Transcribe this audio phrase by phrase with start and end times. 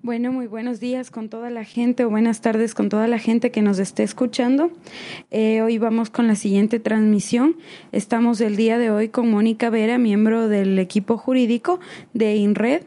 [0.00, 3.50] Bueno, muy buenos días con toda la gente o buenas tardes con toda la gente
[3.50, 4.70] que nos esté escuchando.
[5.32, 7.56] Eh, hoy vamos con la siguiente transmisión.
[7.90, 11.80] Estamos el día de hoy con Mónica Vera, miembro del equipo jurídico
[12.14, 12.82] de INRED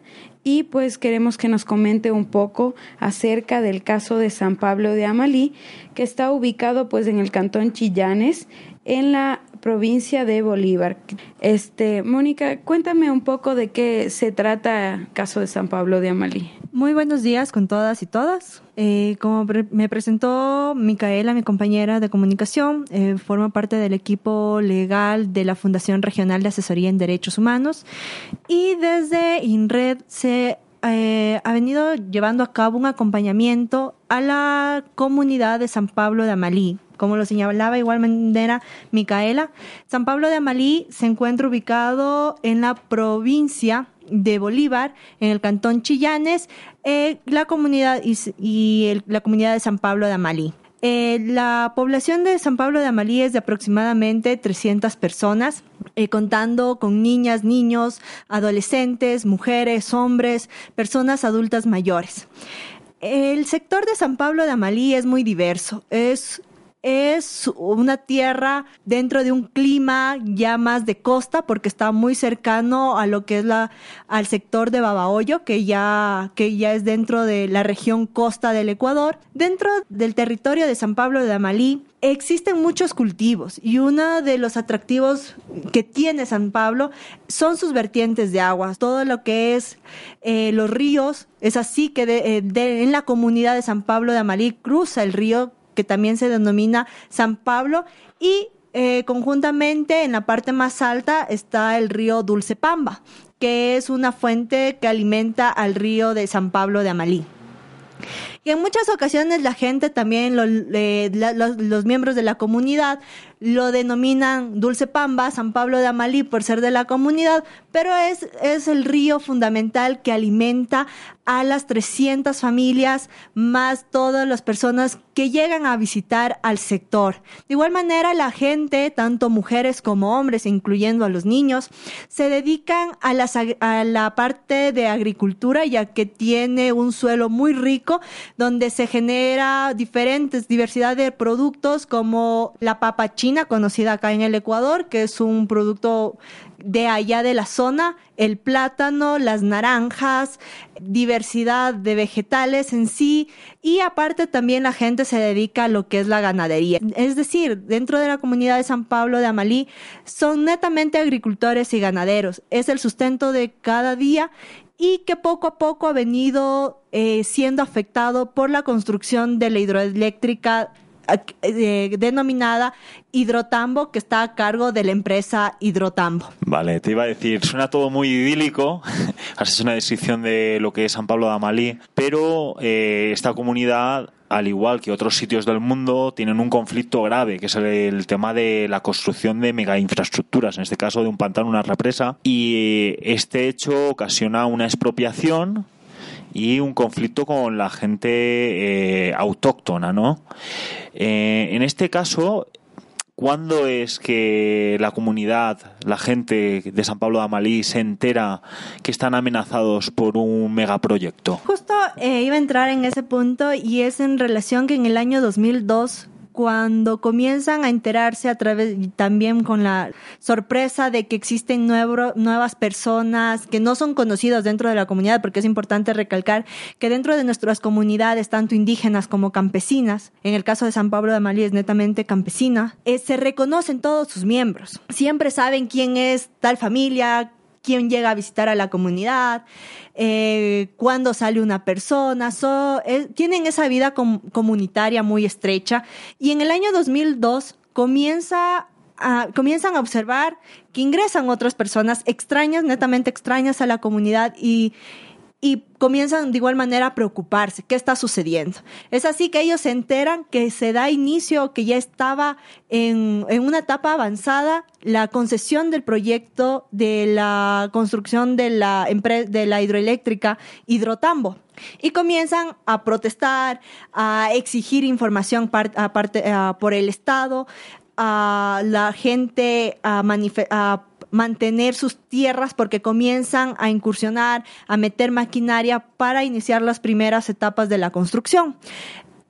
[0.46, 5.04] y pues queremos que nos comente un poco acerca del caso de San Pablo de
[5.04, 5.52] Amalí,
[5.94, 8.48] que está ubicado pues en el cantón Chillanes,
[8.86, 10.98] en la provincia de Bolívar.
[11.40, 16.52] Este, Mónica, cuéntame un poco de qué se trata caso de San Pablo de Amalí.
[16.74, 18.64] Muy buenos días con todas y todas.
[18.78, 25.34] Eh, como me presentó Micaela, mi compañera de comunicación, eh, forma parte del equipo legal
[25.34, 27.86] de la Fundación Regional de Asesoría en Derechos Humanos
[28.48, 35.60] y desde INRED se eh, ha venido llevando a cabo un acompañamiento a la comunidad
[35.60, 36.80] de San Pablo de Amalí.
[37.02, 39.50] Como lo señalaba igual manera Micaela,
[39.88, 45.82] San Pablo de Amalí se encuentra ubicado en la provincia de Bolívar, en el cantón
[45.82, 46.48] Chillanes,
[46.84, 50.54] eh, la comunidad y, la comunidad de San Pablo de Amalí.
[50.84, 55.64] Eh, la población de San Pablo de Amalí es de aproximadamente 300 personas,
[55.96, 58.00] eh, contando con niñas, niños,
[58.30, 62.28] adolescentes, mujeres, hombres, personas adultas mayores.
[63.00, 65.84] El sector de San Pablo de Amalí es muy diverso.
[65.90, 66.44] Es
[66.84, 72.98] es una tierra dentro de un clima ya más de costa porque está muy cercano
[72.98, 73.72] a lo que es la
[74.08, 78.70] al sector de Babahoyo que ya que ya es dentro de la región costa del
[78.70, 79.20] Ecuador.
[79.34, 84.58] Dentro del territorio de San Pablo de Amalí existen muchos cultivos y uno de los
[84.58, 85.36] atractivos
[85.72, 86.90] que tiene San Pablo
[87.28, 88.74] son sus vertientes de agua.
[88.74, 89.78] Todo lo que es
[90.22, 94.54] eh, los ríos es así que eh, en la comunidad de San Pablo de Amalí
[94.54, 97.86] cruza el río que también se denomina San Pablo,
[98.20, 103.02] y eh, conjuntamente en la parte más alta está el río Dulce Pamba,
[103.40, 107.26] que es una fuente que alimenta al río de San Pablo de Amalí.
[108.44, 113.00] Y en muchas ocasiones la gente también, los, miembros de la comunidad,
[113.42, 118.28] lo denominan Dulce Pamba, San Pablo de Amalí por ser de la comunidad, pero es,
[118.42, 120.86] es el río fundamental que alimenta
[121.26, 127.16] a las 300 familias, más todas las personas que llegan a visitar al sector.
[127.48, 131.70] De igual manera, la gente, tanto mujeres como hombres, incluyendo a los niños,
[132.08, 133.14] se dedican a,
[133.60, 138.02] a la parte de agricultura, ya que tiene un suelo muy rico,
[138.38, 143.10] donde se genera diferentes, diversidad de productos como la papa
[143.46, 146.18] conocida acá en el Ecuador, que es un producto
[146.64, 150.40] de allá de la zona, el plátano, las naranjas,
[150.80, 153.30] diversidad de vegetales en sí
[153.62, 156.80] y aparte también la gente se dedica a lo que es la ganadería.
[156.96, 159.68] Es decir, dentro de la comunidad de San Pablo de Amalí
[160.04, 162.44] son netamente agricultores y ganaderos.
[162.50, 164.32] Es el sustento de cada día
[164.78, 169.60] y que poco a poco ha venido eh, siendo afectado por la construcción de la
[169.60, 170.74] hidroeléctrica
[171.42, 172.74] eh, denominada
[173.12, 176.30] Hidrotambo, que está a cargo de la empresa Hidrotambo.
[176.42, 178.82] Vale, te iba a decir, suena todo muy idílico,
[179.40, 184.10] es una descripción de lo que es San Pablo de Amalí, pero eh, esta comunidad
[184.32, 188.34] al igual que otros sitios del mundo, tienen un conflicto grave, que es el, tema
[188.34, 192.96] de la construcción de mega infraestructuras, en este caso de un pantano, una represa, y
[193.02, 195.66] este hecho ocasiona una expropiación
[196.34, 200.22] y un conflicto con la gente eh, autóctona, ¿no?
[200.94, 202.48] Eh, en este caso,
[203.16, 208.42] ¿cuándo es que la comunidad, la gente de San Pablo de Amalí se entera
[208.84, 211.38] que están amenazados por un megaproyecto?
[211.46, 214.98] Justo eh, iba a entrar en ese punto y es en relación que en el
[214.98, 221.68] año 2002 cuando comienzan a enterarse a través también con la sorpresa de que existen
[221.68, 226.46] nuevas personas que no son conocidas dentro de la comunidad, porque es importante recalcar
[226.80, 231.12] que dentro de nuestras comunidades, tanto indígenas como campesinas, en el caso de San Pablo
[231.12, 234.82] de Amalí es netamente campesina, eh, se reconocen todos sus miembros.
[234.90, 237.32] Siempre saben quién es tal familia,
[237.62, 239.46] quién llega a visitar a la comunidad,
[239.96, 242.30] eh, cuándo sale una persona,
[242.86, 245.84] eh, tienen esa vida comunitaria muy estrecha.
[246.20, 248.68] Y en el año 2002 comienza
[249.34, 250.38] comienzan a observar
[250.74, 254.74] que ingresan otras personas extrañas, netamente extrañas a la comunidad y,
[255.44, 258.60] y comienzan de igual manera a preocuparse, ¿qué está sucediendo?
[258.92, 262.38] Es así que ellos se enteran que se da inicio, que ya estaba
[262.70, 269.62] en, una etapa avanzada la concesión del proyecto de la construcción de la, de la
[269.64, 271.38] hidroeléctrica Hidrotambo.
[271.82, 273.62] Y comienzan a protestar,
[273.94, 277.48] a exigir información por el Estado,
[277.98, 280.04] a la gente a,
[280.50, 287.30] a mantener sus tierras porque comienzan a incursionar, a meter maquinaria para iniciar las primeras
[287.30, 288.56] etapas de la construcción.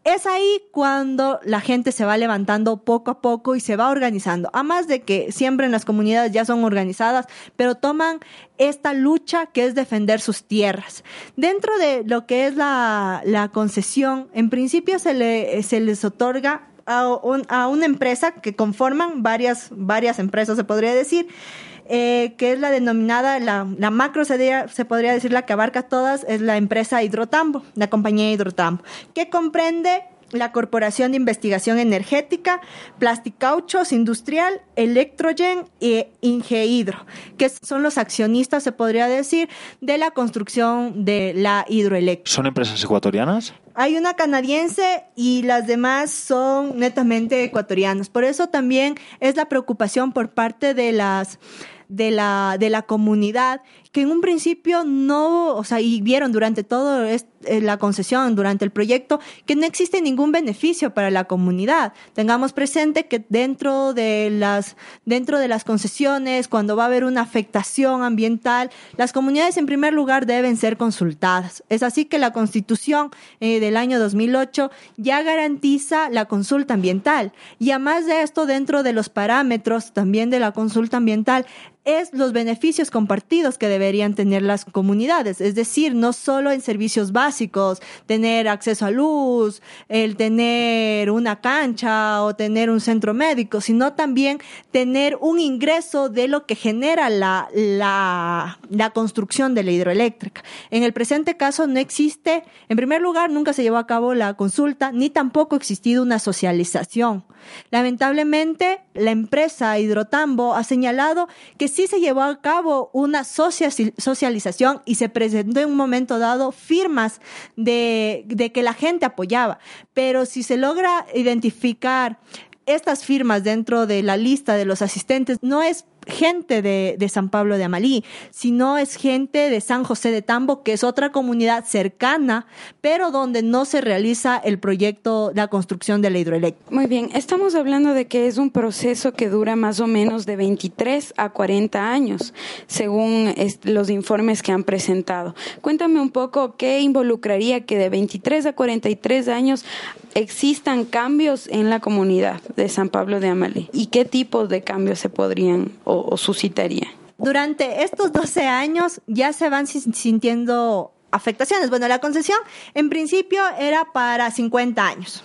[0.04, 4.50] Es ahí cuando la gente se va levantando poco a poco y se va organizando.
[4.52, 8.20] A más de que siempre en las comunidades ya son organizadas, pero toman
[8.58, 11.04] esta lucha que es defender sus tierras.
[11.36, 17.02] Dentro de lo que es la, concesión, en principio se, le, se les otorga a,
[17.50, 21.28] a, una empresa que conforman varias, varias empresas, se podría decir,
[21.88, 24.38] eh, que es la denominada, la, macro se,
[24.68, 28.84] se, podría decir la que abarca todas, es la empresa Hidrotambo, la compañía Hidrotambo,
[29.14, 32.62] que comprende la Corporación de Investigación Energética,
[33.00, 37.06] Plasticauchos Industrial, Electrogen e Ingehidro,
[37.38, 39.50] que son los accionistas, se podría decir,
[39.82, 42.36] de la construcción de la hidroeléctrica.
[42.36, 43.54] ¿Son empresas ecuatorianas?
[43.74, 48.10] Hay una canadiense y las demás son netamente ecuatorianas.
[48.10, 51.40] Por eso también es la preocupación por parte de las
[51.92, 53.62] de la, de la comunidad
[53.92, 58.64] que en un principio no, o sea, y vieron durante todo eh, la concesión, durante
[58.64, 61.94] el proyecto, que no existe ningún beneficio para la comunidad.
[62.14, 67.22] Tengamos presente que dentro de las, dentro de las concesiones, cuando va a haber una
[67.22, 71.64] afectación ambiental, las comunidades en primer lugar deben ser consultadas.
[71.68, 77.34] Es así que la constitución eh, del año 2008 ya garantiza la consulta ambiental.
[77.60, 81.46] Y además de esto, dentro de los parámetros también de la consulta ambiental,
[81.84, 87.12] es los beneficios compartidos que deberían tener las comunidades, es decir, no solo en servicios
[87.12, 93.94] básicos, tener acceso a luz, el tener una cancha o tener un centro médico, sino
[93.94, 94.40] también
[94.72, 100.44] tener un ingreso de lo que genera la, la, la construcción de la hidroeléctrica.
[100.70, 104.36] En el presente caso no existe, en primer lugar, nunca se llevó a cabo la
[104.36, 107.24] consulta, ni tampoco ha existido una socialización.
[107.72, 114.96] Lamentablemente, la empresa Hidrotambo ha señalado que sí se llevó a cabo una socialización y
[114.96, 117.22] se presentó en un momento dado firmas
[117.56, 119.60] de, de que la gente apoyaba.
[119.94, 122.20] Pero si se logra identificar
[122.66, 127.30] estas firmas dentro de la lista de los asistentes, no es gente de, de, San
[127.30, 131.66] Pablo de Amalí, sino es gente de San José de Tambo, que es otra comunidad
[131.66, 132.48] cercana,
[132.82, 136.74] pero donde no se realiza el proyecto, la construcción de la hidroeléctrica.
[136.74, 140.36] Muy bien, estamos hablando de que es un proceso que dura más o menos de
[140.36, 142.34] 23 a 40 años,
[142.68, 143.34] según
[143.64, 145.36] los informes que han presentado.
[145.62, 149.66] Cuéntame un poco qué involucraría que de 23 a 43 años
[150.16, 155.00] existan cambios en la comunidad de San Pablo de Amalí y qué tipos de cambios
[155.00, 156.88] se podrían o, suscitaría.
[157.18, 161.70] Durante estos 12 años ya se van sintiendo afectaciones.
[161.70, 162.40] Bueno, la concesión
[162.74, 165.24] en principio era para 50 años.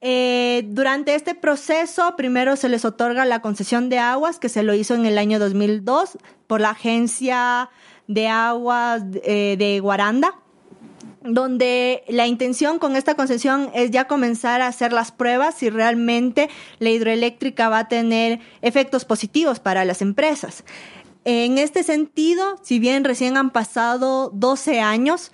[0.00, 4.74] Eh, durante este proceso, primero se les otorga la concesión de aguas, que se lo
[4.74, 7.70] hizo en el año 2002 por la Agencia
[8.08, 10.41] de Aguas eh, de Guaranda
[11.24, 16.48] donde la intención con esta concesión es ya comenzar a hacer las pruebas si realmente
[16.78, 20.64] la hidroeléctrica va a tener efectos positivos para las empresas.
[21.24, 25.30] En este sentido, si bien recién han pasado 12 años,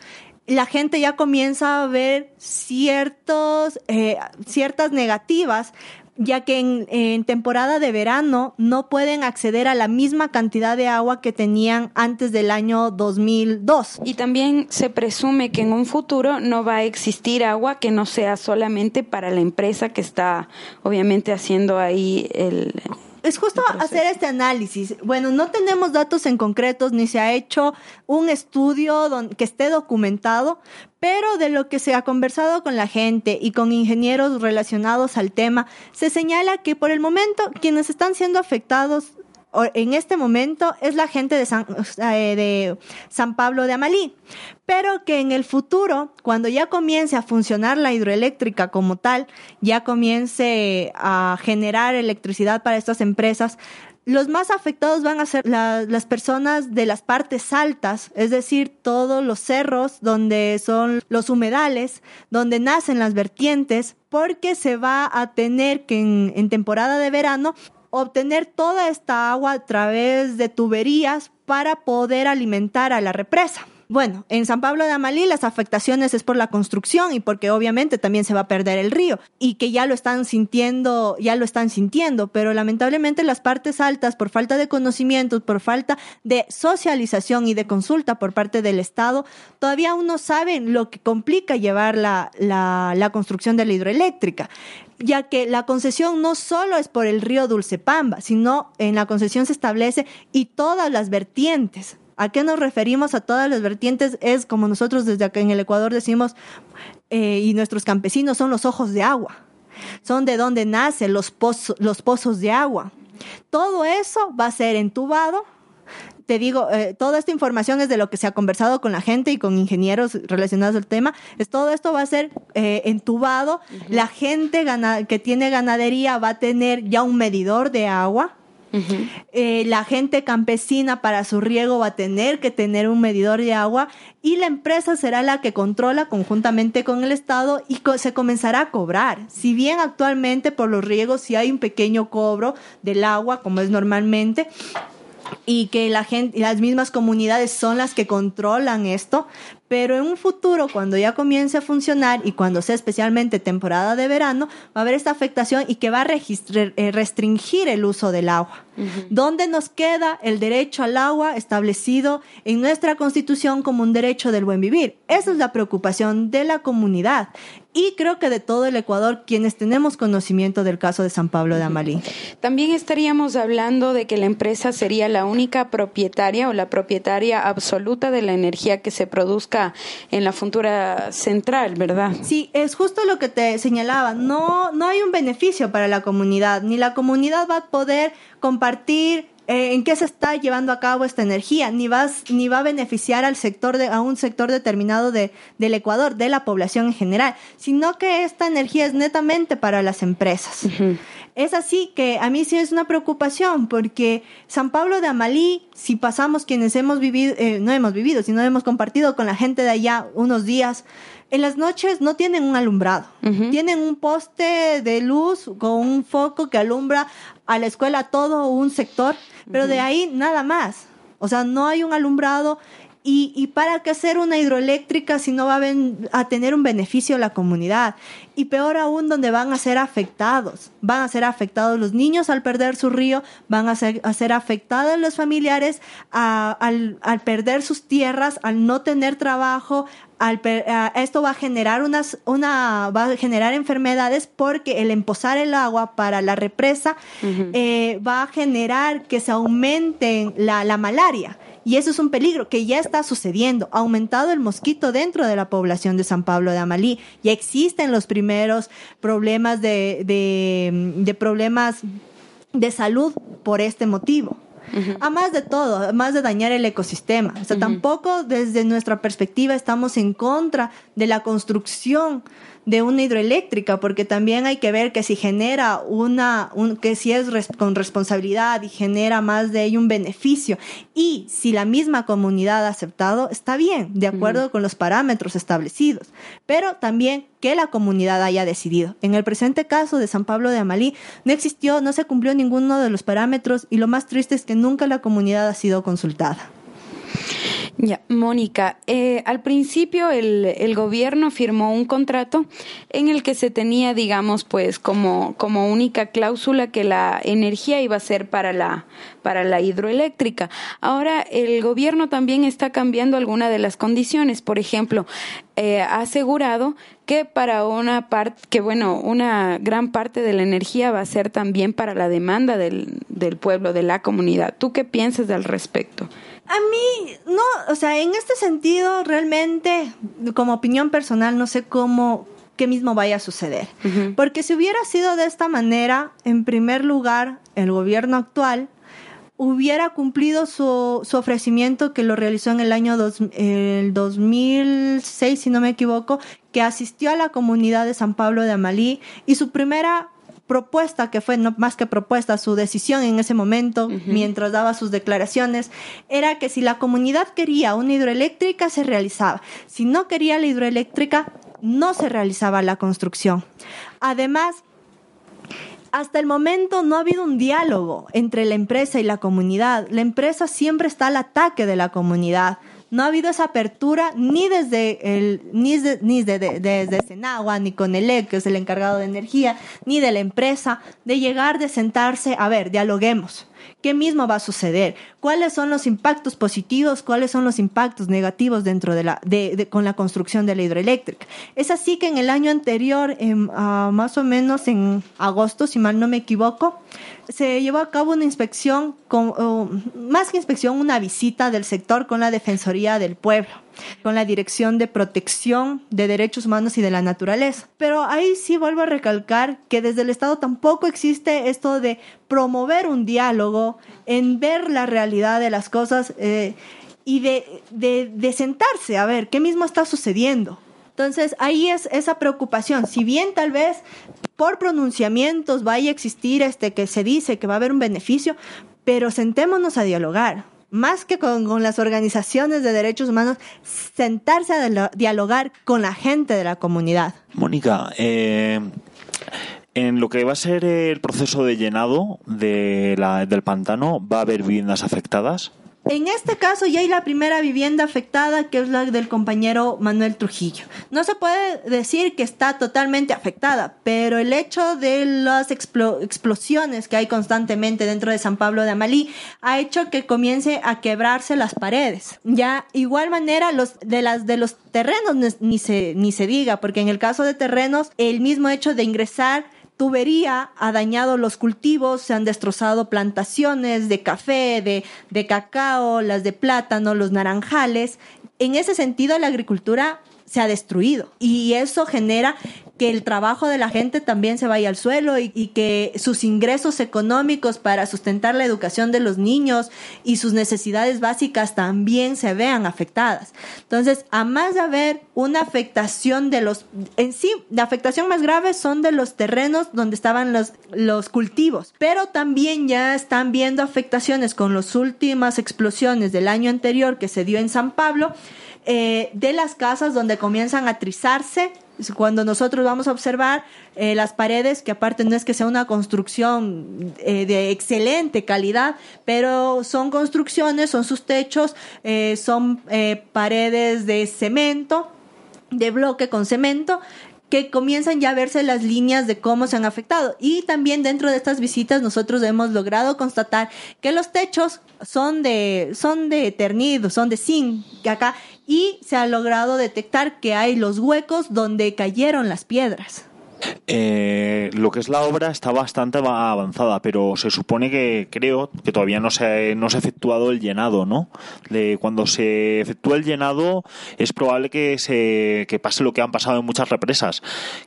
[0.46, 5.73] la gente ya comienza a ver ciertos, eh, ciertas negativas
[6.19, 11.20] ya que en, temporada de verano no pueden acceder a la misma cantidad de agua
[11.20, 14.00] que tenían antes del año 2002.
[14.05, 18.04] Y también se presume que en un futuro no va a existir agua que no
[18.04, 20.49] sea solamente para la empresa que está
[20.83, 22.75] obviamente haciendo ahí el,
[23.23, 24.97] es justo hacer este análisis.
[25.03, 27.75] Bueno, no tenemos datos en concretos ni se ha hecho
[28.07, 30.61] un estudio que esté documentado,
[31.01, 35.33] pero de lo que se ha conversado con la gente y con ingenieros relacionados al
[35.33, 39.13] tema, se señala que por el momento quienes están siendo afectados
[39.75, 41.67] en este momento es la gente de San,
[41.99, 42.78] eh, de
[43.09, 44.14] San Pablo de Amalí,
[44.67, 49.26] pero que en el futuro, cuando ya comience a funcionar la hidroeléctrica como tal,
[49.61, 53.59] ya comience a generar electricidad para estas empresas,
[54.05, 59.23] los más afectados van a ser las personas de las partes altas, es decir, todos
[59.23, 65.85] los cerros donde son los humedales, donde nacen las vertientes, porque se va a tener
[65.85, 67.55] que en temporada de verano
[67.90, 73.66] obtener toda esta agua a través de tuberías para poder alimentar a la represa.
[73.90, 77.97] Bueno, en San Pablo de Amalí las afectaciones es por la construcción y porque obviamente
[77.97, 81.45] también se va a perder el río y que ya lo están sintiendo, ya lo
[81.47, 87.49] están sintiendo, pero lamentablemente las partes altas por falta de conocimientos, por falta de socialización
[87.49, 89.25] y de consulta por parte del Estado,
[89.59, 94.50] todavía aún no saben lo que complica llevar la, la, construcción de la hidroeléctrica
[94.99, 99.47] ya que la concesión no solo es por el río Dulcepamba, sino en la concesión
[99.47, 101.97] se establece y todas las vertientes.
[102.19, 104.19] ¿A qué nos referimos a todas las vertientes?
[104.21, 106.35] Es como nosotros desde acá en el Ecuador decimos,
[107.11, 109.37] eh, y nuestros campesinos son los ojos de agua,
[110.03, 111.33] son de donde nacen los,
[111.79, 112.91] los pozos de agua.
[113.51, 115.45] Todo eso va a ser entubado
[116.29, 119.01] te digo, eh, toda esta información es de lo que se ha conversado con la
[119.01, 121.15] gente y con ingenieros relacionados al tema.
[121.39, 123.63] Es todo esto va a ser eh, entubado.
[123.89, 124.67] La gente
[125.09, 128.37] que tiene ganadería va a tener ya un medidor de agua
[129.33, 133.55] eh, la gente campesina para su riego va a tener que tener un medidor de
[133.55, 133.89] agua
[134.23, 138.71] y la empresa será la que controla conjuntamente con el Estado y se comenzará a
[138.71, 139.19] cobrar.
[139.29, 143.71] Si bien actualmente por los riegos sí hay un pequeño cobro del agua, como es
[143.71, 144.49] normalmente,
[145.47, 149.26] y que la gente, las mismas comunidades son las que controlan esto,
[149.68, 154.08] pero en un futuro, cuando ya comience a funcionar y cuando sea especialmente temporada de
[154.08, 158.30] verano, va a haber esta afectación y que va a eh, restringir el uso del
[158.30, 158.64] agua.
[159.11, 164.44] ¿Dónde nos queda el derecho al agua establecido en nuestra constitución como un derecho del
[164.44, 164.97] buen vivir?
[165.08, 167.30] Esa es la preocupación de la comunidad
[167.78, 171.54] y creo que de todo el Ecuador quienes tenemos conocimiento del caso de San Pablo
[171.54, 172.02] de Amalí.
[172.40, 178.11] También estaríamos hablando de que la empresa sería la única propietaria o la propietaria absoluta
[178.11, 179.75] de la energía que se produzca
[180.11, 182.16] en la futura central, ¿verdad?
[182.23, 184.12] Sí, es justo lo que te señalaba.
[184.12, 189.28] No, no hay un beneficio para la comunidad, ni la comunidad va a poder compartir
[189.49, 192.62] eh, en qué se está llevando a cabo esta energía, ni, vas, ni va a
[192.62, 196.93] beneficiar al sector de, a un sector determinado de, del Ecuador, de la población en
[196.93, 200.67] general, sino que esta energía es netamente para las empresas.
[201.35, 205.97] Es así que a mí sí es una preocupación porque San Pablo de Amalí, si
[205.97, 209.71] pasamos quienes hemos vivido, eh, no hemos vivido, sino hemos compartido con la gente de
[209.71, 210.85] allá unos días,
[211.31, 213.07] en las noches no tienen un alumbrado,
[213.50, 217.07] tienen un poste de luz con un foco que alumbra
[217.47, 219.14] a la escuela todo un sector,
[219.50, 220.87] pero de ahí nada más.
[221.19, 222.59] O sea, no hay un alumbrado
[223.05, 225.61] y, y, para qué hacer una hidroeléctrica si no va a,
[226.12, 227.95] a, tener un beneficio a la comunidad.
[228.35, 230.71] Y peor aún, donde van a ser afectados.
[230.81, 234.33] Van a ser afectados los niños al perder su río, van a ser, a ser
[234.33, 239.87] afectados los familiares al, al, perder sus tierras, al no tener trabajo.
[240.19, 240.40] Al,
[240.97, 245.95] esto va a generar unas, una, va a generar enfermedades porque el emposar el agua
[245.95, 251.38] para la represa eh, va a generar que se aumente la, la malaria.
[251.69, 253.69] Y eso es un peligro que ya está sucediendo.
[253.73, 256.99] Ha aumentado el mosquito dentro de la población de San Pablo de Amalí.
[257.23, 258.71] Ya existen los primeros
[259.01, 261.81] problemas de, de, problemas
[262.55, 264.39] de salud por este motivo.
[265.01, 267.35] A más de todo, además de dañar el ecosistema.
[267.39, 272.23] O sea, tampoco desde nuestra perspectiva estamos en contra de la construcción
[272.69, 277.13] de una hidroeléctrica, porque también hay que ver que si genera una, un, que si
[277.13, 280.59] es con responsabilidad y genera más de ello un beneficio,
[280.95, 286.09] y si la misma comunidad ha aceptado, está bien, de acuerdo con los parámetros establecidos,
[286.45, 288.97] pero también que la comunidad haya decidido.
[289.01, 290.95] En el presente caso de San Pablo de Amalí,
[291.25, 294.57] no existió, no se cumplió ninguno de los parámetros y lo más triste es que
[294.57, 296.51] nunca la comunidad ha sido consultada.
[297.80, 302.44] Ya, Mónica, eh, al principio el, el, gobierno firmó un contrato
[302.90, 307.94] en el que se tenía, digamos, pues como, como única cláusula que la energía iba
[307.94, 308.87] a ser para la,
[309.23, 310.50] para la hidroeléctrica.
[310.80, 314.42] Ahora el gobierno también está cambiando algunas de las condiciones.
[314.42, 315.06] Por ejemplo,
[315.54, 316.75] eh, ha asegurado
[317.06, 321.30] que para una parte, que bueno, una gran parte de la energía va a ser
[321.30, 324.56] también para la demanda del, del pueblo, de la comunidad.
[324.58, 326.08] ¿Tú qué piensas al respecto?
[326.49, 329.93] A mí, no, o sea, en este sentido, realmente,
[330.35, 332.26] como opinión personal, no sé cómo,
[332.57, 333.69] qué mismo vaya a suceder.
[334.17, 338.69] Porque si hubiera sido de esta manera, en primer lugar, el gobierno actual
[339.37, 345.49] hubiera cumplido su, su ofrecimiento que lo realizó en el año dos, el 2006, si
[345.49, 346.19] no me equivoco,
[346.50, 350.09] que asistió a la comunidad de San Pablo de Amalí y su primera
[350.49, 354.90] propuesta, que fue no más que propuesta, su decisión en ese momento, mientras daba sus
[354.90, 355.71] declaraciones,
[356.09, 359.43] era que si la comunidad quería una hidroeléctrica, se realizaba.
[359.69, 363.45] Si no quería la hidroeléctrica, no se realizaba la construcción.
[364.00, 364.57] Además,
[365.93, 369.87] hasta el momento no ha habido un diálogo entre la empresa y la comunidad.
[369.90, 372.59] La empresa siempre está al ataque de la comunidad
[372.90, 377.95] no ha habido esa apertura ni desde el ni, ni desde, desde Senagua, ni con
[377.95, 381.68] el E, que es el encargado de energía, ni de la empresa, de llegar, de
[381.68, 383.47] sentarse, a ver, dialoguemos.
[383.83, 384.95] ¿Qué mismo va a suceder?
[385.21, 387.03] ¿Cuáles son los impactos positivos?
[387.03, 391.27] ¿Cuáles son los impactos negativos dentro de la, de, con la construcción de la hidroeléctrica?
[391.55, 395.79] Es así que en el año anterior, en, ah, más o menos en agosto, si
[395.79, 396.81] mal no me equivoco,
[397.29, 402.21] se llevó a cabo una inspección, con, más que inspección, una visita del sector con
[402.21, 403.51] la Defensoría del Pueblo,
[404.02, 407.68] con la Dirección de Protección de Derechos Humanos y de la Naturaleza.
[407.76, 412.87] Pero ahí sí vuelvo a recalcar que desde el Estado tampoco existe esto de promover
[412.87, 416.54] un diálogo, en ver la realidad de las cosas eh,
[417.04, 420.58] y de, de, sentarse a ver qué mismo está sucediendo.
[420.90, 422.87] Entonces, ahí es esa preocupación.
[422.87, 423.78] Si bien tal vez
[424.37, 428.37] por pronunciamientos vaya a existir este que se dice que va a haber un beneficio,
[428.85, 430.44] pero sentémonos a dialogar.
[430.71, 436.45] Más que con, las organizaciones de derechos humanos, sentarse a dialogar con la gente de
[436.45, 437.15] la comunidad.
[437.33, 438.61] Mónica, eh,
[439.75, 444.19] en lo que va a ser el proceso de llenado de la, del pantano, ¿va
[444.19, 445.53] a haber viviendas afectadas?
[445.88, 450.16] En este caso ya hay la primera vivienda afectada, que es la del compañero Manuel
[450.16, 450.66] Trujillo.
[450.90, 456.97] No se puede decir que está totalmente afectada, pero el hecho de las explosiones que
[456.97, 461.54] hay constantemente dentro de San Pablo de Amalí ha hecho que comience a quebrarse las
[461.54, 462.21] paredes.
[462.23, 466.80] Ya, igual manera, los de las de los terrenos ni se, ni se diga, porque
[466.80, 469.47] en el caso de terrenos, el mismo hecho de ingresar
[469.78, 476.23] tubería ha dañado los cultivos, se han destrozado plantaciones de café, de, de cacao, las
[476.25, 477.99] de plátano, los naranjales.
[478.38, 482.37] En ese sentido, la agricultura se ha destruido y eso genera
[482.78, 486.78] que el trabajo de la gente también se vaya al suelo y, que sus ingresos
[486.80, 489.70] económicos para sustentar la educación de los niños
[490.04, 493.32] y sus necesidades básicas también se vean afectadas.
[493.62, 496.66] Entonces, a más de haber una afectación de los,
[496.97, 501.75] en sí, la afectación más grave son de los terrenos donde estaban los, los cultivos,
[501.78, 507.25] pero también ya están viendo afectaciones con las últimas explosiones del año anterior que se
[507.25, 508.12] dio en San Pablo,
[508.66, 511.52] eh, de las casas donde comienzan a trizarse
[511.94, 513.44] cuando nosotros vamos a observar
[513.76, 518.76] eh, las paredes, que aparte no es que sea una construcción eh, de excelente calidad,
[519.04, 521.54] pero son construcciones, son sus techos,
[521.85, 522.61] eh, son
[523.12, 524.90] paredes de cemento,
[525.50, 526.80] de bloque con cemento,
[527.28, 530.17] que comienzan ya a verse las líneas de cómo se han afectado.
[530.19, 535.73] Y también dentro de estas visitas nosotros hemos logrado constatar que los techos son de,
[535.75, 538.14] son de ternido, son de zinc, acá
[538.49, 543.04] y se ha logrado detectar que hay los huecos donde cayeron las piedras.
[543.69, 548.73] Eh, lo que es la obra está bastante avanzada, pero se supone que creo que
[548.73, 551.08] todavía no se, no se ha efectuado el llenado, ¿no?
[551.50, 553.63] De cuando se efectúa el llenado
[553.99, 557.23] es probable que se que pase lo que han pasado en muchas represas,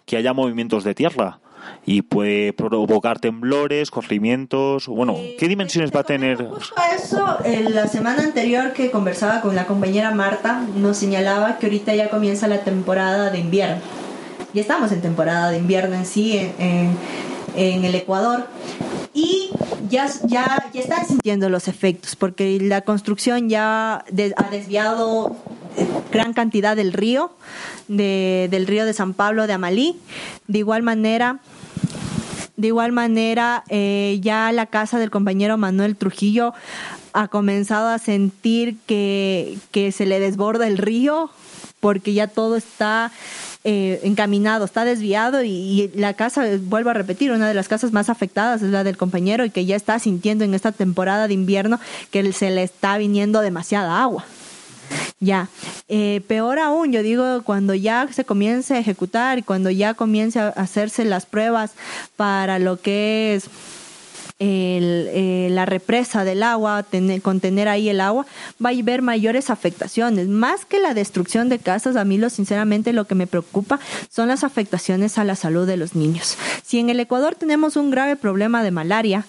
[0.05, 1.39] que haya movimientos de tierra
[1.85, 4.87] y puede provocar temblores, corrimientos.
[4.87, 6.45] Bueno, ¿qué dimensiones va a tener?
[6.45, 7.37] Justo eso,
[7.69, 12.47] la semana anterior que conversaba con la compañera Marta, nos señalaba que ahorita ya comienza
[12.47, 13.81] la temporada de invierno.
[14.53, 16.97] Ya estamos en temporada de invierno en sí, en,
[17.55, 18.47] en, el Ecuador.
[19.13, 19.49] Y
[19.89, 25.35] ya, ya, ya están sintiendo los efectos, porque la construcción ya ha desviado
[25.77, 27.31] eh, gran cantidad del río,
[27.87, 29.97] de, del río de San Pablo de Amalí.
[30.47, 31.39] De igual manera,
[32.57, 36.53] de igual manera, eh, ya la casa del compañero Manuel Trujillo
[37.13, 41.29] ha comenzado a sentir que, que se le desborda el río
[41.79, 43.11] porque ya todo está
[43.63, 48.09] eh, encaminado, está desviado y, la casa, vuelvo a repetir, una de las casas más
[48.09, 51.79] afectadas es la del compañero y que ya está sintiendo en esta temporada de invierno
[52.11, 54.25] que se le está viniendo demasiada agua.
[55.19, 55.49] Ya,
[55.87, 60.39] eh, peor aún, yo digo, cuando ya se comience a ejecutar y cuando ya comience
[60.39, 61.73] a hacerse las pruebas
[62.15, 63.49] para lo que es
[64.43, 66.83] eh, la represa del agua,
[67.21, 68.25] contener ahí el agua,
[68.63, 70.27] va a haber mayores afectaciones.
[70.27, 74.29] Más que la destrucción de casas, a mí lo sinceramente lo que me preocupa son
[74.29, 76.37] las afectaciones a la salud de los niños.
[76.63, 79.27] Si en el Ecuador tenemos un grave problema de malaria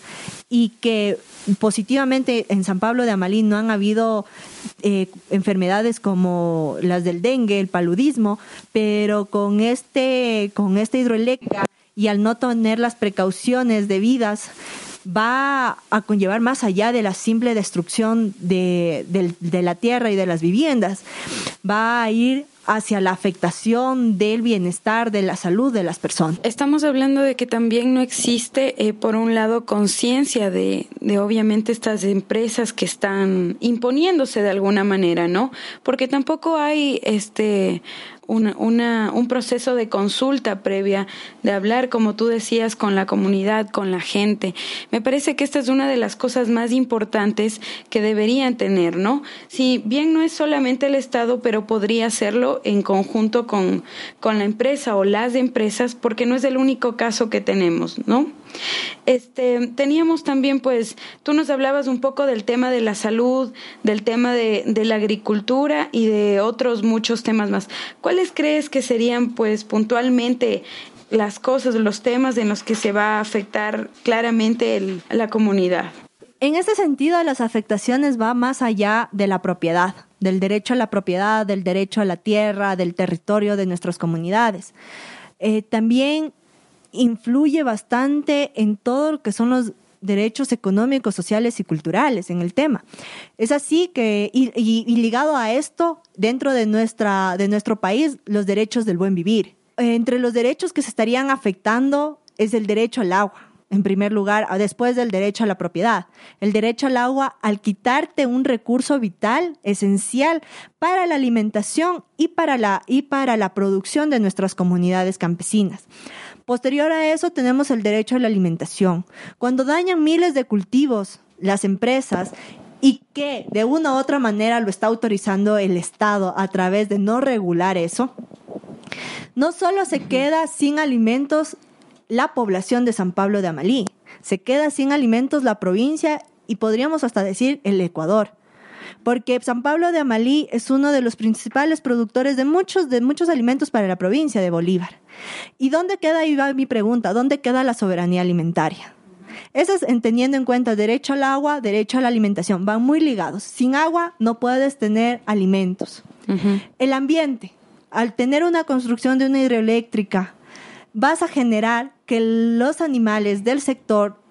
[0.49, 1.19] y que
[1.59, 4.25] positivamente en San Pablo de Amalí no han habido
[4.83, 8.39] eh, enfermedades como las del dengue, el paludismo,
[8.73, 14.51] pero con este, con esta hidroeléctrica y al no tener las precauciones debidas,
[15.07, 20.27] va a conllevar más allá de la simple destrucción de, de, la tierra y de
[20.27, 21.03] las viviendas.
[21.69, 26.39] Va a ir hacia la afectación del bienestar, de la salud de las personas.
[26.45, 31.73] Estamos hablando de que también no existe, eh, por un lado, conciencia de, de obviamente
[31.73, 35.51] estas empresas que están imponiéndose de alguna manera, ¿no?
[35.83, 37.83] Porque tampoco hay este
[38.27, 41.07] una, una, un proceso de consulta previa,
[41.43, 44.55] de hablar, como tú decías, con la comunidad, con la gente.
[44.91, 49.23] Me parece que esta es una de las cosas más importantes que deberían tener, ¿no?
[49.49, 53.83] Si bien no es solamente el Estado, pero podría hacerlo en conjunto con,
[54.21, 58.27] con la empresa o las empresas, porque no es el único caso que tenemos, ¿no?
[59.07, 64.03] Este, teníamos también, pues, tú nos hablabas un poco del tema de la salud, del
[64.03, 67.69] tema de, la agricultura y de otros muchos temas más.
[68.01, 70.63] ¿Cuáles crees que serían, pues, puntualmente
[71.11, 75.93] las cosas, los temas en los que se va a afectar claramente la comunidad?
[76.41, 80.91] En este sentido, las afectaciones van más allá de la propiedad, del derecho a la
[80.91, 84.75] propiedad, del derecho a la tierra, del territorio de nuestras comunidades.
[85.39, 86.33] Eh, también
[86.93, 92.53] influye bastante en todo lo que son los derechos económicos, sociales y culturales en el
[92.53, 92.85] tema.
[93.39, 98.85] Es así que, y, ligado a esto, dentro de, nuestra, de nuestro país, los derechos
[98.85, 99.57] del buen vivir.
[99.79, 104.47] Entre los derechos que se estarían afectando es el derecho al agua, en primer lugar,
[104.59, 106.07] después del derecho a la propiedad.
[106.41, 110.43] El derecho al agua, al quitarte un recurso vital, esencial
[110.79, 115.85] para la alimentación y para la, y para la producción de nuestras comunidades campesinas.
[116.53, 119.07] Posterior a eso tenemos el derecho a la alimentación.
[119.39, 122.33] Cuando dañan miles de cultivos, las empresas,
[122.83, 126.99] y que de una u otra manera lo está autorizando el Estado a través de
[126.99, 128.13] no regular eso,
[129.35, 131.57] no solo se queda sin alimentos
[132.09, 133.87] la población de San Pablo de Amalí,
[134.21, 138.33] se queda sin alimentos la provincia y podríamos hasta decir el Ecuador
[139.03, 143.29] porque San Pablo de Amalí es uno de los principales productores de muchos, de muchos
[143.29, 145.01] alimentos para la provincia de Bolívar.
[145.59, 148.95] ¿Y dónde queda, ahí va mi pregunta, dónde queda la soberanía alimentaria?
[149.55, 153.43] Eso es teniendo en cuenta derecho al agua, derecho a la alimentación, van muy ligados.
[153.43, 156.03] Sin agua no puedes tener alimentos.
[156.29, 156.63] Uh -huh.
[156.79, 157.53] El ambiente,
[157.91, 160.35] al tener una construcción de una hidroeléctrica,
[160.95, 164.22] vas a generar que los animales del sector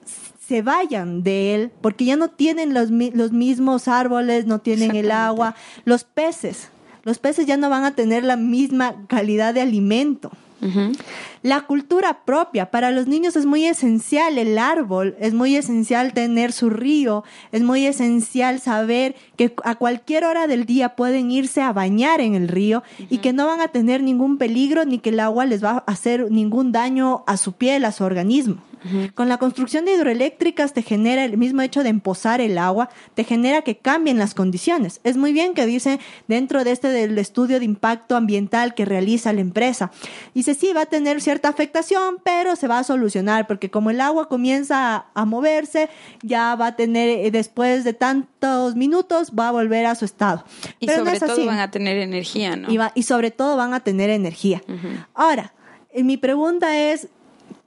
[0.51, 5.09] se vayan de él porque ya no tienen los, los mismos árboles, no tienen el
[5.09, 6.67] agua, los peces,
[7.05, 10.29] los peces ya no van a tener la misma calidad de alimento.
[10.59, 10.97] Uh -huh.
[11.41, 16.51] La cultura propia, para los niños es muy esencial el árbol, es muy esencial tener
[16.51, 21.71] su río, es muy esencial saber que a cualquier hora del día pueden irse a
[21.71, 23.07] bañar en el río uh -huh.
[23.09, 25.91] y que no van a tener ningún peligro ni que el agua les va a
[25.93, 28.57] hacer ningún daño a su piel, a su organismo.
[28.83, 29.13] Uh -huh.
[29.13, 33.23] Con la construcción de hidroeléctricas te genera el mismo hecho de empozar el agua, te
[33.23, 34.99] genera que cambien las condiciones.
[35.03, 39.33] Es muy bien que dice dentro de este del estudio de impacto ambiental que realiza
[39.33, 39.91] la empresa.
[40.33, 44.01] Dice, sí, va a tener cierta afectación, pero se va a solucionar porque como el
[44.01, 45.89] agua comienza a, a moverse,
[46.21, 50.43] ya va a tener, eh, después de tantos minutos, va a volver a su estado.
[50.79, 51.45] Y pero sobre no es todo así.
[51.45, 52.71] van a tener energía, ¿no?
[52.71, 54.61] Y, va, y sobre todo van a tener energía.
[54.67, 55.05] Uh -huh.
[55.13, 55.53] Ahora,
[55.93, 57.07] eh, mi pregunta es,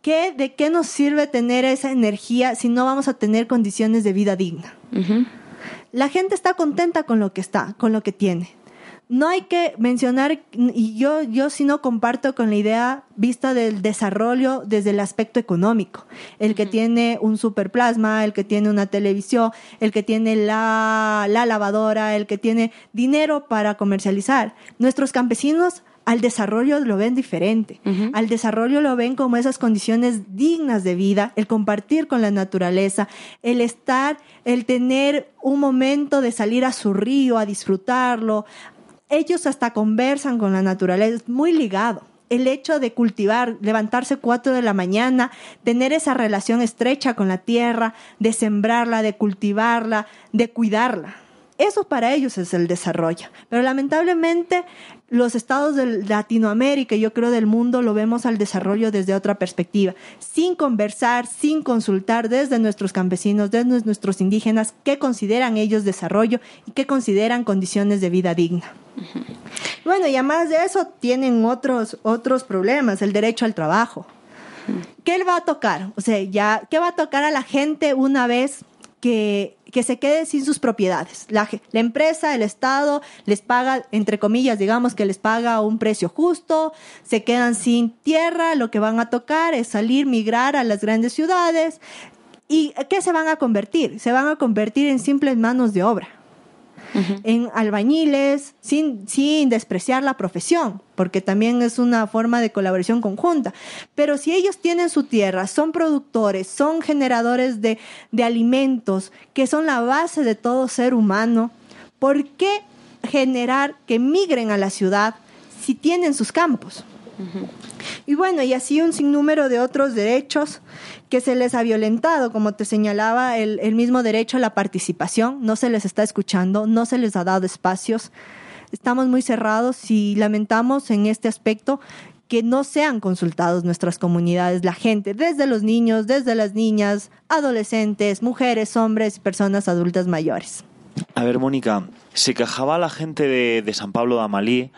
[0.04, 4.12] ¿qué, ¿de qué nos sirve tener esa energía si no vamos a tener condiciones de
[4.12, 4.74] vida digna?
[4.92, 5.26] Uh -huh.
[5.92, 8.50] La gente está contenta con lo que está, con lo que tiene.
[9.08, 13.80] No hay que mencionar, y yo, yo sí no comparto con la idea vista del
[13.80, 16.06] desarrollo desde el aspecto económico.
[16.38, 16.70] El que uh -huh.
[16.70, 22.26] tiene un superplasma, el que tiene una televisión, el que tiene la, la lavadora, el
[22.26, 24.54] que tiene dinero para comercializar.
[24.78, 27.80] Nuestros campesinos al desarrollo lo ven diferente.
[27.84, 28.10] Uh -huh.
[28.12, 33.08] Al desarrollo lo ven como esas condiciones dignas de vida, el compartir con la naturaleza,
[33.42, 38.44] el estar, el tener un momento de salir a su río, a disfrutarlo.
[39.08, 42.02] Ellos hasta conversan con la naturaleza, es muy ligado.
[42.30, 45.30] El hecho de cultivar, levantarse cuatro de la mañana,
[45.62, 51.23] tener esa relación estrecha con la tierra, de sembrarla, de cultivarla, de cuidarla
[51.58, 53.28] eso para ellos es el desarrollo.
[53.48, 54.64] Pero lamentablemente
[55.08, 59.36] los estados de Latinoamérica y yo creo del mundo lo vemos al desarrollo desde otra
[59.36, 66.40] perspectiva, sin conversar, sin consultar desde nuestros campesinos, desde nuestros indígenas, qué consideran ellos desarrollo
[66.66, 68.72] y qué consideran condiciones de vida digna.
[69.84, 74.06] Bueno, y además de eso tienen otros, otros problemas, el derecho al trabajo.
[75.04, 75.90] ¿Qué le va a tocar?
[75.96, 78.64] O sea, ya, ¿qué va a tocar a la gente una vez
[79.00, 81.26] que que se quede sin sus propiedades.
[81.30, 86.08] La, la, empresa, el Estado les paga, entre comillas, digamos que les paga un precio
[86.08, 90.80] justo, se quedan sin tierra, lo que van a tocar es salir, migrar a las
[90.80, 91.80] grandes ciudades.
[92.46, 93.98] ¿Y qué se van a convertir?
[93.98, 96.06] Se van a convertir en simples manos de obra.
[97.22, 103.52] En albañiles, sin, sin despreciar la profesión, porque también es una forma de colaboración conjunta.
[103.94, 107.78] Pero si ellos tienen su tierra, son productores, son generadores de,
[108.12, 111.50] de alimentos, que son la base de todo ser humano,
[111.98, 112.62] ¿por qué
[113.02, 115.14] generar que migren a la ciudad
[115.60, 116.84] si tienen sus campos?
[118.06, 120.60] Y bueno, y así un sinnúmero de otros derechos
[121.08, 125.38] que se les ha violentado, como te señalaba, el, el mismo derecho a la participación,
[125.42, 128.12] no se les está escuchando, no se les ha dado espacios.
[128.72, 131.80] Estamos muy cerrados y lamentamos en este aspecto
[132.28, 138.22] que no sean consultados nuestras comunidades, la gente, desde los niños, desde las niñas, adolescentes,
[138.22, 140.64] mujeres, hombres personas adultas mayores.
[141.14, 144.72] A ver, Mónica, se quejaba la gente de, de San Pablo de Amalí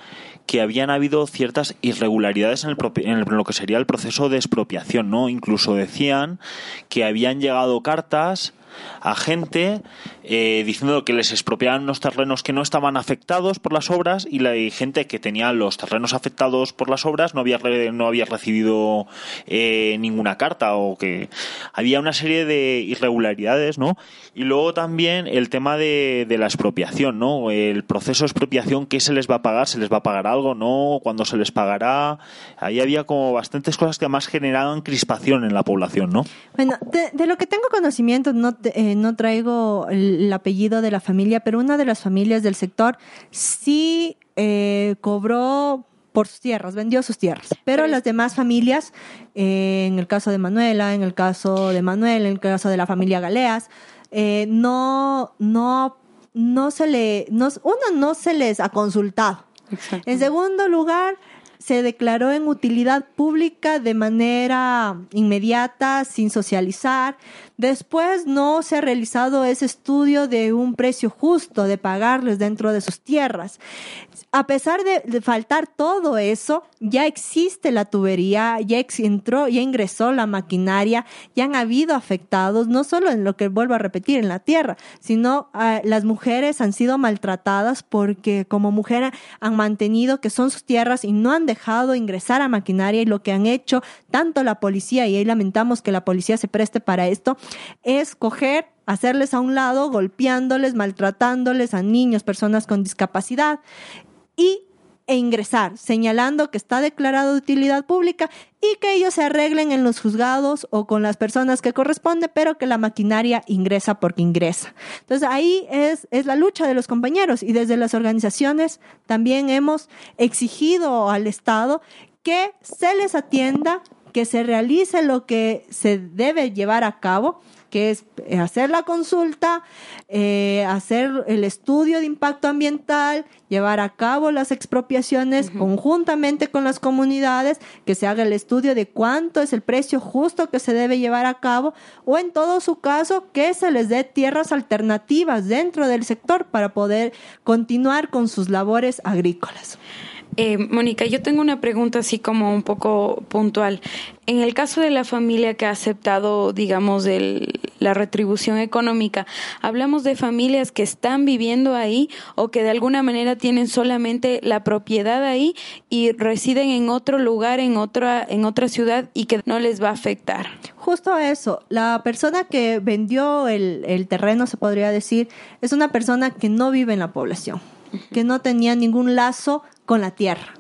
[0.47, 5.11] que habían habido ciertas irregularidades en, el, en, lo que sería el proceso de expropiación,
[5.11, 5.29] ¿no?
[5.29, 6.39] Incluso decían
[6.89, 8.53] que habían llegado cartas
[9.01, 9.83] a gente
[10.29, 14.41] eh, diciendo que les expropiaban unos terrenos que no estaban afectados por las obras y
[14.41, 17.59] la gente que tenía los terrenos afectados por las obras no había
[17.93, 19.07] no había recibido
[19.47, 21.29] eh, ninguna carta o que
[21.73, 23.97] había una serie de irregularidades no
[24.35, 28.99] y luego también el tema de, de la expropiación no el proceso de expropiación qué
[28.99, 31.53] se les va a pagar se les va a pagar algo no cuándo se les
[31.53, 32.19] pagará
[32.59, 36.25] ahí había como bastantes cosas que además generaban crispación en la población no
[36.57, 41.01] bueno de, de lo que tengo conocimiento no eh, no traigo el apellido de la
[41.01, 42.99] familia, pero una de las familias del sector
[43.31, 47.49] sí eh, cobró por sus tierras, vendió sus tierras.
[47.49, 48.93] Pero, pero las demás familias,
[49.35, 52.77] eh, en el caso de Manuela, en el caso de Manuel, en el caso de
[52.79, 53.69] la familia Galeas,
[54.11, 55.99] eh, no, no,
[56.33, 59.45] no se le, no, uno no se les ha consultado.
[60.07, 61.17] En segundo lugar,
[61.67, 67.19] se declaró en utilidad pública de manera inmediata, sin socializar.
[67.57, 72.81] Después no se ha realizado ese estudio de un precio justo de pagarles dentro de
[72.81, 73.59] sus tierras.
[74.33, 80.27] A pesar de, faltar todo eso, ya existe la tubería, ya entró, ya ingresó la
[80.27, 84.39] maquinaria, ya han habido afectados, no solo en lo que vuelvo a repetir, en la
[84.39, 90.51] tierra, sino uh, las mujeres han sido maltratadas porque como mujeres han mantenido que son
[90.51, 94.43] sus tierras y no han dejado ingresar a maquinaria y lo que han hecho tanto
[94.45, 97.37] la policía, y ahí lamentamos que la policía se preste para esto,
[97.83, 103.61] es coger hacerles a un lado, golpeándoles, maltratándoles a niños, personas con discapacidad
[104.37, 104.67] y
[105.09, 108.29] e ingresar, señalando que está declarado de utilidad pública
[108.61, 112.59] y que ellos se arreglen en los juzgados o con las personas que corresponde, pero
[112.59, 114.75] que la maquinaria ingresa porque ingresa.
[115.01, 119.89] Entonces ahí es, es la lucha de los compañeros y desde las organizaciones también hemos
[120.19, 121.83] exigido al Estado
[122.25, 127.41] que se les atienda, que se realice lo que se debe llevar a cabo
[127.71, 128.05] que es
[128.39, 129.63] hacer la consulta,
[130.09, 135.59] eh, hacer el estudio de impacto ambiental, llevar a cabo las expropiaciones uh -huh.
[135.59, 140.51] conjuntamente con las comunidades, que se haga el estudio de cuánto es el precio justo
[140.51, 141.75] que se debe llevar a cabo,
[142.05, 146.73] o en todo su caso, que se les dé tierras alternativas dentro del sector para
[146.73, 147.13] poder
[147.45, 149.79] continuar con sus labores agrícolas.
[150.37, 153.81] Eh, Mónica, yo tengo una pregunta así como un poco puntual.
[154.27, 159.27] En el caso de la familia que ha aceptado, digamos, el, la retribución económica,
[159.63, 164.63] ¿hablamos de familias que están viviendo ahí o que de alguna manera tienen solamente la
[164.63, 165.55] propiedad ahí
[165.89, 169.89] y residen en otro lugar, en otra, en otra ciudad y que no les va
[169.89, 170.49] a afectar?
[170.77, 175.29] Justo eso, la persona que vendió el, el terreno, se podría decir,
[175.63, 177.61] es una persona que no vive en la población.
[178.13, 180.55] Que no tenía ningún lazo con la tierra.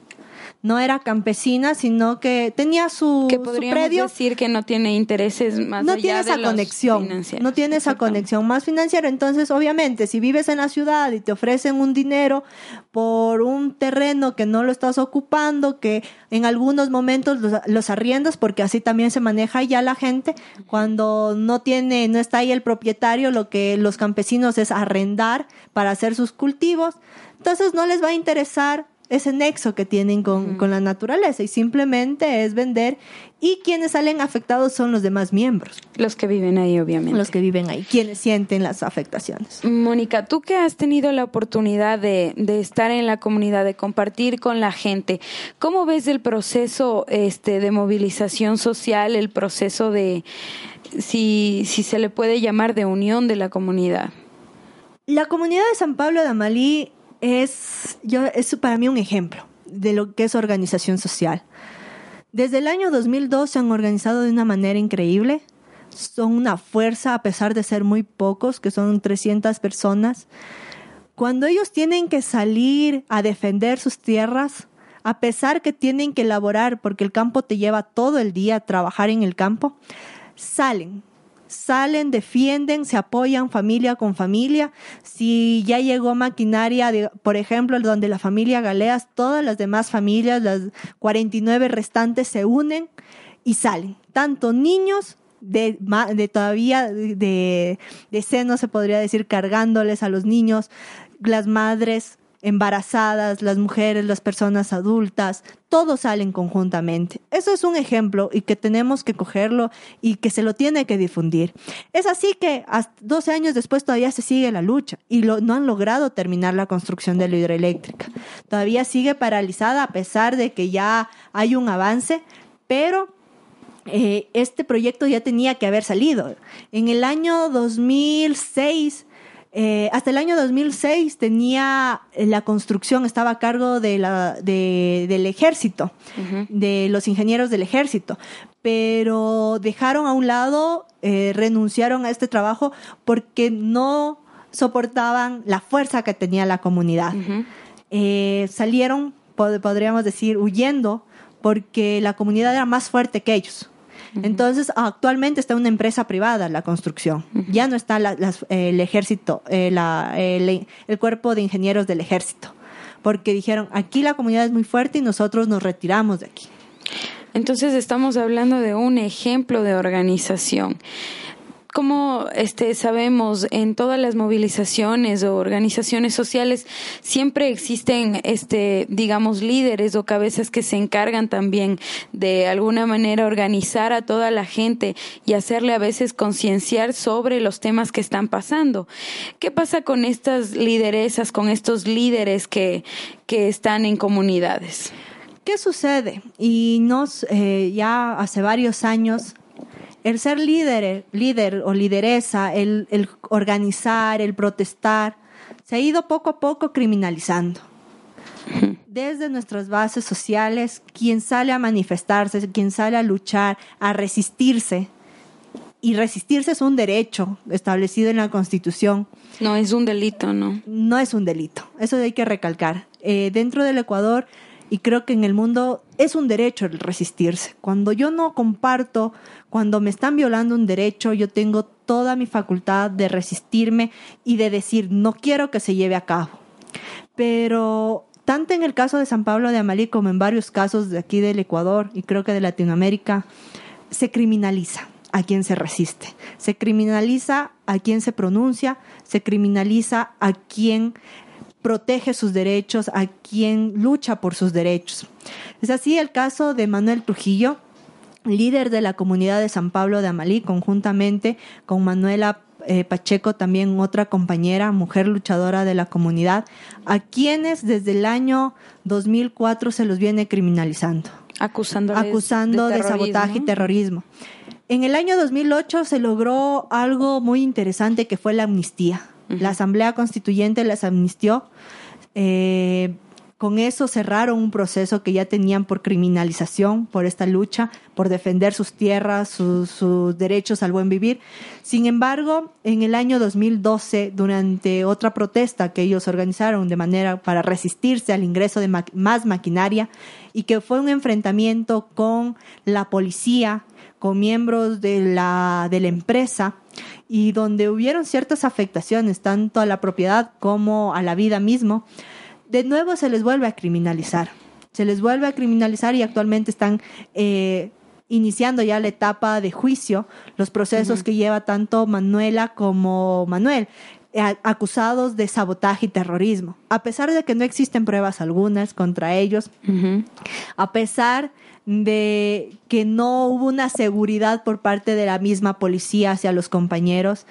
[0.66, 4.02] No era campesina, sino que tenía su, que podríamos su predio.
[4.02, 7.08] decir que no tiene intereses más no allá tiene esa de los conexión,
[7.40, 9.08] no tiene esa conexión más financiera.
[9.08, 12.42] Entonces, obviamente, si vives en la ciudad y te ofrecen un dinero
[12.90, 16.02] por un terreno que no lo estás ocupando, que
[16.32, 20.34] en algunos momentos los, los arriendas, porque así también se maneja ya la gente,
[20.66, 25.92] cuando no tiene, no está ahí el propietario, lo que los campesinos es arrendar para
[25.92, 26.96] hacer sus cultivos.
[27.38, 31.48] Entonces no les va a interesar ese nexo que tienen con, con, la naturaleza y
[31.48, 32.98] simplemente es vender
[33.40, 35.80] y quienes salen afectados son los demás miembros.
[35.96, 37.16] Los que viven ahí, obviamente.
[37.16, 39.64] Los que viven ahí, quienes sienten las afectaciones.
[39.64, 44.40] Mónica, tú que has tenido la oportunidad de, de, estar en la comunidad, de compartir
[44.40, 45.20] con la gente,
[45.58, 50.24] ¿cómo ves el proceso este, de movilización social, el proceso de,
[50.98, 54.10] si, si se le puede llamar, de unión de la comunidad?
[55.06, 59.92] La comunidad de San Pablo de Amalí es, yo, es para mí un ejemplo de
[59.92, 61.42] lo que es organización social.
[62.32, 65.40] Desde el año 2002 se han organizado de una manera increíble.
[65.90, 70.26] Son una fuerza a pesar de ser muy pocos, que son 300 personas.
[71.14, 74.68] Cuando ellos tienen que salir a defender sus tierras,
[75.02, 78.60] a pesar que tienen que elaborar, porque el campo te lleva todo el día a
[78.60, 79.76] trabajar en el campo,
[80.34, 81.02] salen,
[81.48, 84.72] salen, defienden, se apoyan familia con familia.
[85.02, 90.62] Si ya llegó maquinaria, por ejemplo, donde la familia Galeas, todas las demás familias, las
[90.98, 92.88] 49 restantes, se unen
[93.44, 93.96] y salen.
[94.12, 95.78] Tanto niños de,
[96.14, 97.78] de todavía de,
[98.10, 100.70] de seno, se podría decir, cargándoles a los niños,
[101.20, 107.20] las madres embarazadas, las mujeres, las personas adultas, todos salen conjuntamente.
[107.32, 110.96] Eso es un ejemplo y que tenemos que cogerlo y que se lo tiene que
[110.96, 111.52] difundir.
[111.92, 115.66] Es así que hasta 12 años después todavía se sigue la lucha y no han
[115.66, 118.06] logrado terminar la construcción de la hidroeléctrica.
[118.48, 122.22] Todavía sigue paralizada a pesar de que ya hay un avance,
[122.68, 123.08] pero
[123.86, 126.36] eh, este proyecto ya tenía que haber salido.
[126.70, 129.05] En el año 2006
[129.58, 135.24] eh, hasta el año 2006 tenía eh, la construcción, estaba a cargo de la, del
[135.24, 135.92] ejército,
[136.50, 138.18] de los ingenieros del ejército,
[138.60, 142.72] pero dejaron a un lado, eh, renunciaron a este trabajo
[143.06, 144.18] porque no
[144.50, 147.14] soportaban la fuerza que tenía la comunidad.
[148.50, 151.02] salieron, podríamos decir, huyendo
[151.40, 153.70] porque la comunidad era más fuerte que ellos.
[154.22, 157.24] Entonces, actualmente está una empresa privada la construcción.
[157.48, 162.54] Ya no está el ejército, eh, el, el cuerpo de ingenieros del ejército.
[163.02, 166.48] Porque dijeron, aquí la comunidad es muy fuerte y nosotros nos retiramos de aquí.
[167.34, 170.78] Entonces estamos hablando de un ejemplo de organización
[171.76, 176.66] como este, sabemos, en todas las movilizaciones o organizaciones sociales
[177.02, 181.78] siempre existen, este, digamos, líderes o cabezas que se encargan también
[182.12, 187.60] de alguna manera organizar a toda la gente y hacerle a veces concienciar sobre los
[187.60, 188.88] temas que están pasando.
[189.38, 192.84] ¿Qué pasa con estas lideresas, con estos líderes que,
[193.26, 194.94] que están en comunidades?
[195.44, 196.22] ¿Qué sucede?
[196.38, 199.34] Y nos, eh, ya hace varios años
[200.06, 202.86] el ser líder, líder o lideresa, el,
[203.28, 205.16] organizar, el protestar,
[205.64, 207.60] se ha ido poco a poco criminalizando.
[208.86, 214.86] Desde nuestras bases sociales, quien sale a manifestarse, quien sale a luchar, a resistirse,
[215.80, 219.08] y resistirse es un derecho establecido en la Constitución.
[219.40, 220.62] No es un delito, ¿no?
[220.66, 222.86] No es un delito, eso hay que recalcar.
[223.00, 224.28] Eh, dentro del Ecuador
[224.70, 227.54] y creo que en el mundo es un derecho el resistirse.
[227.60, 229.12] Cuando yo no comparto,
[229.50, 233.90] cuando me están violando un derecho, yo tengo toda mi facultad de resistirme
[234.24, 236.30] y de decir, no quiero que se lleve a cabo.
[237.14, 240.98] Pero tanto en el caso de San Pablo de Amalí como en varios casos de
[240.98, 243.24] aquí del Ecuador y creo que de Latinoamérica,
[243.90, 250.32] se criminaliza a quien se resiste, se criminaliza a quien se pronuncia, se criminaliza a
[250.32, 250.94] quien
[251.62, 255.06] protege sus derechos, a quien lucha por sus derechos.
[255.62, 257.58] Es así el caso de Manuel Trujillo,
[258.26, 263.78] líder de la comunidad de San Pablo de Amalí, conjuntamente con Manuela eh, Pacheco, también
[263.78, 266.44] otra compañera, mujer luchadora de la comunidad,
[266.84, 271.10] a quienes desde el año 2004 se los viene criminalizando.
[271.38, 271.94] acusando
[272.68, 274.02] de, sabotaje y terrorismo.
[274.68, 279.02] En el año 2008 se logró algo muy interesante que fue la amnistía.
[279.28, 281.44] La Asamblea Constituyente las amnistió.
[282.14, 282.94] Eh,
[283.38, 288.54] con eso cerraron un proceso que ya tenían por criminalización, por esta lucha, por defender
[288.54, 291.20] sus tierras, sus, derechos al buen vivir.
[291.62, 297.42] Sin embargo, en el año 2012, durante otra protesta que ellos organizaron de manera para
[297.42, 299.90] resistirse al ingreso de más maquinaria
[300.32, 303.64] y que fue un enfrentamiento con la policía,
[303.98, 306.54] con miembros de la, de la empresa,
[307.08, 311.86] y donde hubieron ciertas afectaciones tanto a la propiedad como a la vida mismo,
[312.48, 314.30] de nuevo se les vuelve a criminalizar.
[314.72, 316.80] Se les vuelve a criminalizar y actualmente están
[317.14, 317.70] eh,
[318.08, 320.06] iniciando ya la etapa de juicio,
[320.36, 323.68] los procesos que lleva tanto Manuela como Manuel
[324.12, 326.56] eh, acusados de sabotaje y terrorismo.
[326.68, 329.50] A pesar de que no existen pruebas algunas contra ellos,
[330.56, 331.32] a pesar
[331.66, 337.26] de que no hubo una seguridad por parte de la misma policía hacia los compañeros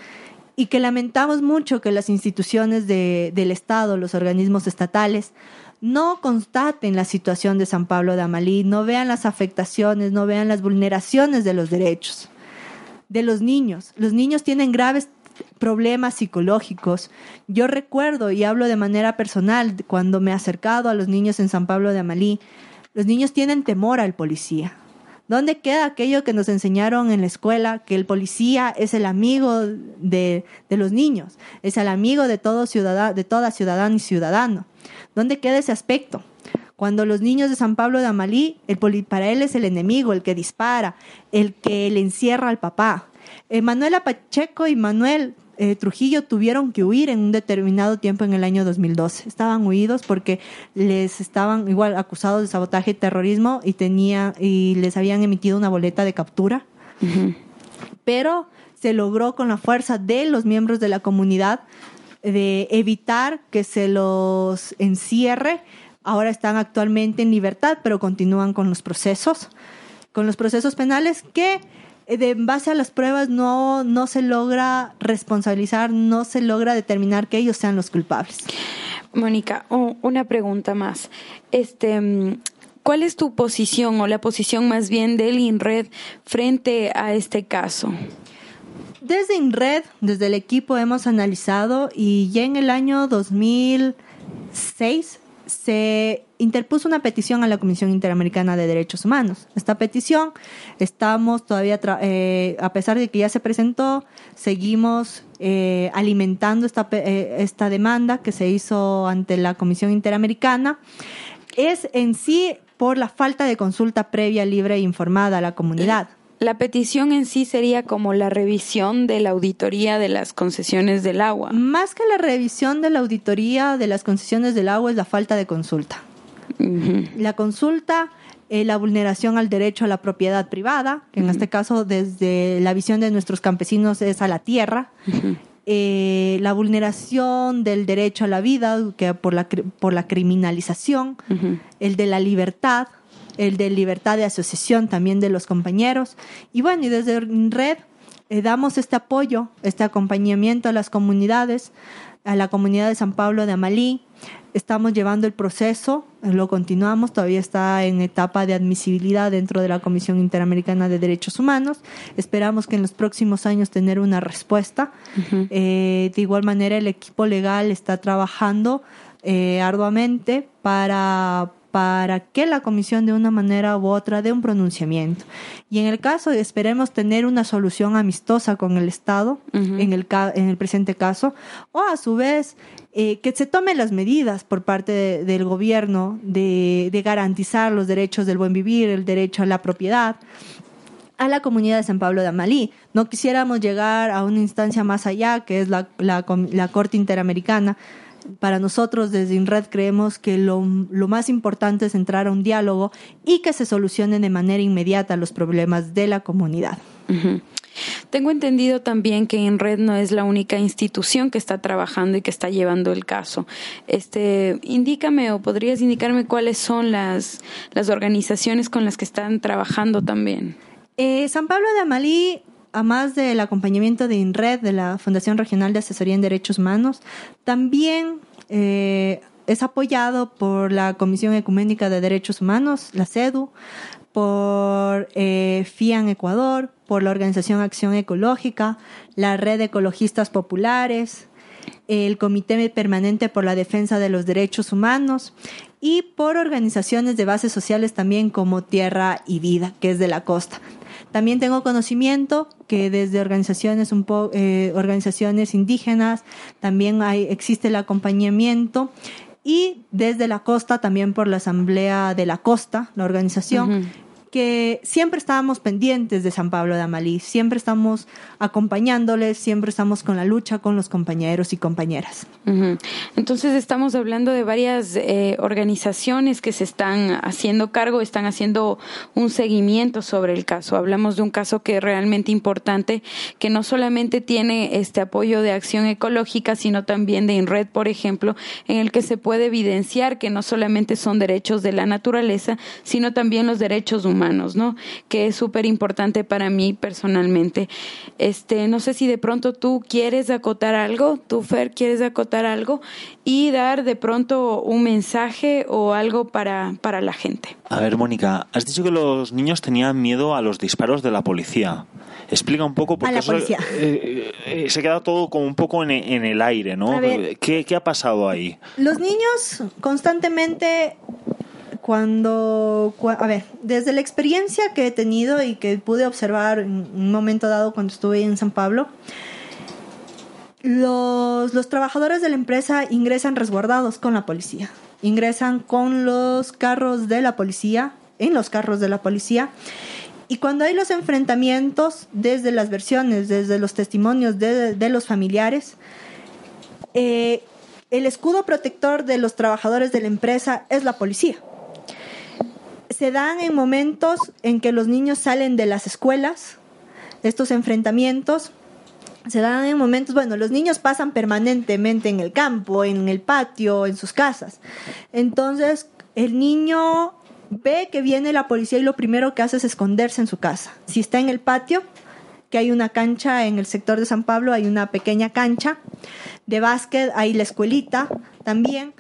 [0.55, 5.33] y que lamentamos mucho que las instituciones del Estado, los organismos estatales,
[5.81, 10.47] no constaten la situación de San Pablo de Amalí, no vean las afectaciones, no vean
[10.47, 12.29] las vulneraciones de los derechos
[13.09, 13.93] de los niños.
[13.95, 15.09] Los niños tienen graves
[15.59, 17.11] problemas psicológicos.
[17.47, 21.49] Yo recuerdo y hablo de manera personal cuando me he acercado a los niños en
[21.49, 22.39] San Pablo de Amalí,
[22.93, 24.77] los niños tienen temor al policía.
[25.27, 29.61] ¿Dónde queda aquello que nos enseñaron en la escuela, que el policía es el amigo
[29.61, 34.65] de, los niños, es el amigo de todo de toda ciudadana y ciudadano?
[35.15, 36.23] ¿Dónde queda ese aspecto?
[36.75, 40.21] Cuando los niños de San Pablo de Amalí, el para él es el enemigo, el
[40.21, 40.95] que dispara,
[41.31, 43.07] el que le encierra al papá.
[43.63, 48.43] Manuela Pacheco y Manuel eh, Trujillo tuvieron que huir en un determinado tiempo en el
[48.43, 49.27] año 2012.
[49.27, 50.39] Estaban huidos porque
[50.73, 55.69] les estaban igual acusados de sabotaje y terrorismo y tenía y les habían emitido una
[55.69, 56.65] boleta de captura.
[58.03, 61.61] Pero se logró con la fuerza de los miembros de la comunidad
[62.21, 65.61] de evitar que se los encierre.
[66.03, 69.49] Ahora están actualmente en libertad, pero continúan con los procesos,
[70.11, 71.61] con los procesos penales que
[72.07, 77.27] de en base a las pruebas no, no se logra responsabilizar, no se logra determinar
[77.27, 78.37] que ellos sean los culpables.
[79.13, 81.09] Mónica, una pregunta más.
[81.51, 82.41] Este, mm,
[82.83, 85.87] ¿Cuál es tu posición o la posición más bien del INRED
[86.23, 87.91] frente a este caso?
[89.01, 96.87] Desde INRED, desde el equipo hemos analizado y ya en el año 2006 se interpuso
[96.87, 99.47] una petición a la Comisión Interamericana de Derechos Humanos.
[99.55, 100.31] Esta petición,
[100.79, 104.03] estamos todavía, eh, a pesar de que ya se presentó,
[104.35, 110.79] seguimos eh, alimentando esta, eh, esta demanda que se hizo ante la Comisión Interamericana.
[111.55, 116.09] Es en sí por la falta de consulta previa, libre e informada a la comunidad.
[116.39, 121.21] La petición en sí sería como la revisión de la auditoría de las concesiones del
[121.21, 121.51] agua.
[121.53, 125.35] Más que la revisión de la auditoría de las concesiones del agua es la falta
[125.35, 126.03] de consulta.
[127.17, 128.11] La consulta,
[128.49, 132.73] eh, la vulneración al derecho a la propiedad privada, que en este caso desde la
[132.73, 134.91] visión de nuestros campesinos es a la tierra.
[135.65, 141.17] Eh, la vulneración del derecho a la vida, que por la, por la criminalización,
[141.79, 142.87] el de la libertad,
[143.37, 146.17] el de libertad de asociación también de los compañeros.
[146.53, 147.77] Y bueno, y desde Red
[148.29, 151.71] eh, damos este apoyo, este acompañamiento a las comunidades,
[152.23, 154.01] a la comunidad de San Pablo de Amalí.
[154.55, 159.79] Estamos llevando el proceso, lo continuamos, todavía está en etapa de admisibilidad dentro de la
[159.79, 161.81] Comisión Interamericana de Derechos Humanos.
[162.15, 164.93] Esperamos que en los próximos años tener una respuesta.
[165.49, 168.81] Eh, de igual manera, el equipo legal está trabajando
[169.23, 175.25] eh, arduamente para para que la comisión de una manera u otra dé un pronunciamiento.
[175.69, 180.47] Y en el caso, esperemos tener una solución amistosa con el Estado, en, el, en
[180.47, 181.35] el presente caso,
[181.73, 182.55] o a su vez
[182.93, 188.25] eh, que se tomen las medidas por parte del gobierno de, de garantizar los derechos
[188.25, 190.15] del buen vivir, el derecho a la propiedad
[191.17, 192.71] a la comunidad de San Pablo de Amalí.
[192.93, 197.77] No quisiéramos llegar a una instancia más allá, que es la, la, la Corte Interamericana,
[198.39, 202.91] para nosotros desde INRED creemos que lo, más importante es entrar a un diálogo
[203.25, 206.77] y que se solucionen de manera inmediata los problemas de la comunidad.
[208.09, 212.31] Tengo entendido también que INRED no es la única institución que está trabajando y que
[212.31, 213.45] está llevando el caso.
[213.87, 217.41] Este, indícame o podrías indicarme cuáles son las,
[217.73, 220.55] las organizaciones con las que están trabajando también.
[220.97, 222.41] Eh, San Pablo de Amalí
[222.75, 227.01] a más del acompañamiento de INRED, de la Fundación Regional de Asesoría en Derechos Humanos,
[227.45, 228.19] también
[228.49, 233.49] eh, es apoyado por la Comisión Ecuménica de Derechos Humanos, la CEDU,
[234.11, 238.77] por eh, FIAN Ecuador, por la Organización Acción Ecológica,
[239.15, 241.27] la Red de Ecologistas Populares,
[241.87, 245.33] el Comité Permanente por la Defensa de los Derechos Humanos
[245.79, 250.25] y por organizaciones de bases sociales también como Tierra y Vida, que es de la
[250.25, 250.59] costa.
[251.11, 256.23] También tengo conocimiento que desde organizaciones, un eh, organizaciones indígenas
[256.59, 258.91] también hay, existe el acompañamiento
[259.43, 263.87] y desde la costa también por la Asamblea de la Costa, la organización,
[264.35, 268.05] que siempre estábamos pendientes de San Pablo de Amalí, siempre estamos
[268.37, 272.27] acompañándoles, siempre estamos con la lucha con los compañeros y compañeras.
[273.15, 278.77] Entonces estamos hablando de varias eh, organizaciones que se están haciendo cargo, están haciendo
[279.13, 280.75] un seguimiento sobre el caso.
[280.75, 283.03] Hablamos de un caso que es realmente importante,
[283.39, 288.35] que no solamente tiene este apoyo de acción ecológica, sino también de INRED, por ejemplo,
[288.67, 293.13] en el que se puede evidenciar que no solamente son derechos de la naturaleza, sino
[293.13, 294.75] también los derechos humanos ¿no?
[295.07, 297.69] Que es súper importante para mí personalmente.
[298.17, 302.81] Este, no sé si de pronto tú quieres acotar algo, tú Fer quieres acotar algo
[303.23, 307.55] y dar de pronto un mensaje o algo para, para la gente.
[307.69, 311.23] A ver, Mónica, has dicho que los niños tenían miedo a los disparos de la
[311.23, 311.85] policía.
[312.29, 316.25] Explica un poco porque eh, eh, eh, se queda todo como un poco en, en
[316.25, 316.99] el aire, ¿no?
[317.39, 318.57] ¿Qué, ¿Qué ha pasado ahí?
[318.77, 320.97] Los niños constantemente
[321.85, 327.11] cuando, a ver, desde la experiencia que he tenido y que pude observar en un
[327.11, 328.87] momento dado cuando estuve en San Pablo,
[330.63, 334.71] los, los trabajadores de la empresa ingresan resguardados con la policía,
[335.03, 339.51] ingresan con los carros de la policía, en los carros de la policía,
[340.27, 345.75] y cuando hay los enfrentamientos, desde las versiones, desde los testimonios de, los familiares,
[346.95, 347.43] eh,
[347.91, 351.35] el escudo protector de los trabajadores de la empresa es la policía.
[352.97, 356.57] Se dan en momentos en que los niños salen de las escuelas,
[357.23, 358.51] estos enfrentamientos,
[359.27, 363.85] se dan en momentos, bueno, los niños pasan permanentemente en el campo, en el patio,
[363.85, 364.61] en sus casas.
[365.11, 367.15] Entonces, el niño
[367.49, 370.71] ve que viene la policía y lo primero que hace es esconderse en su casa.
[370.85, 371.83] Si está en el patio,
[372.49, 375.79] que hay una cancha en el sector de San Pablo, hay una pequeña cancha
[376.45, 378.07] de básquet, hay la escuelita
[378.45, 378.93] también.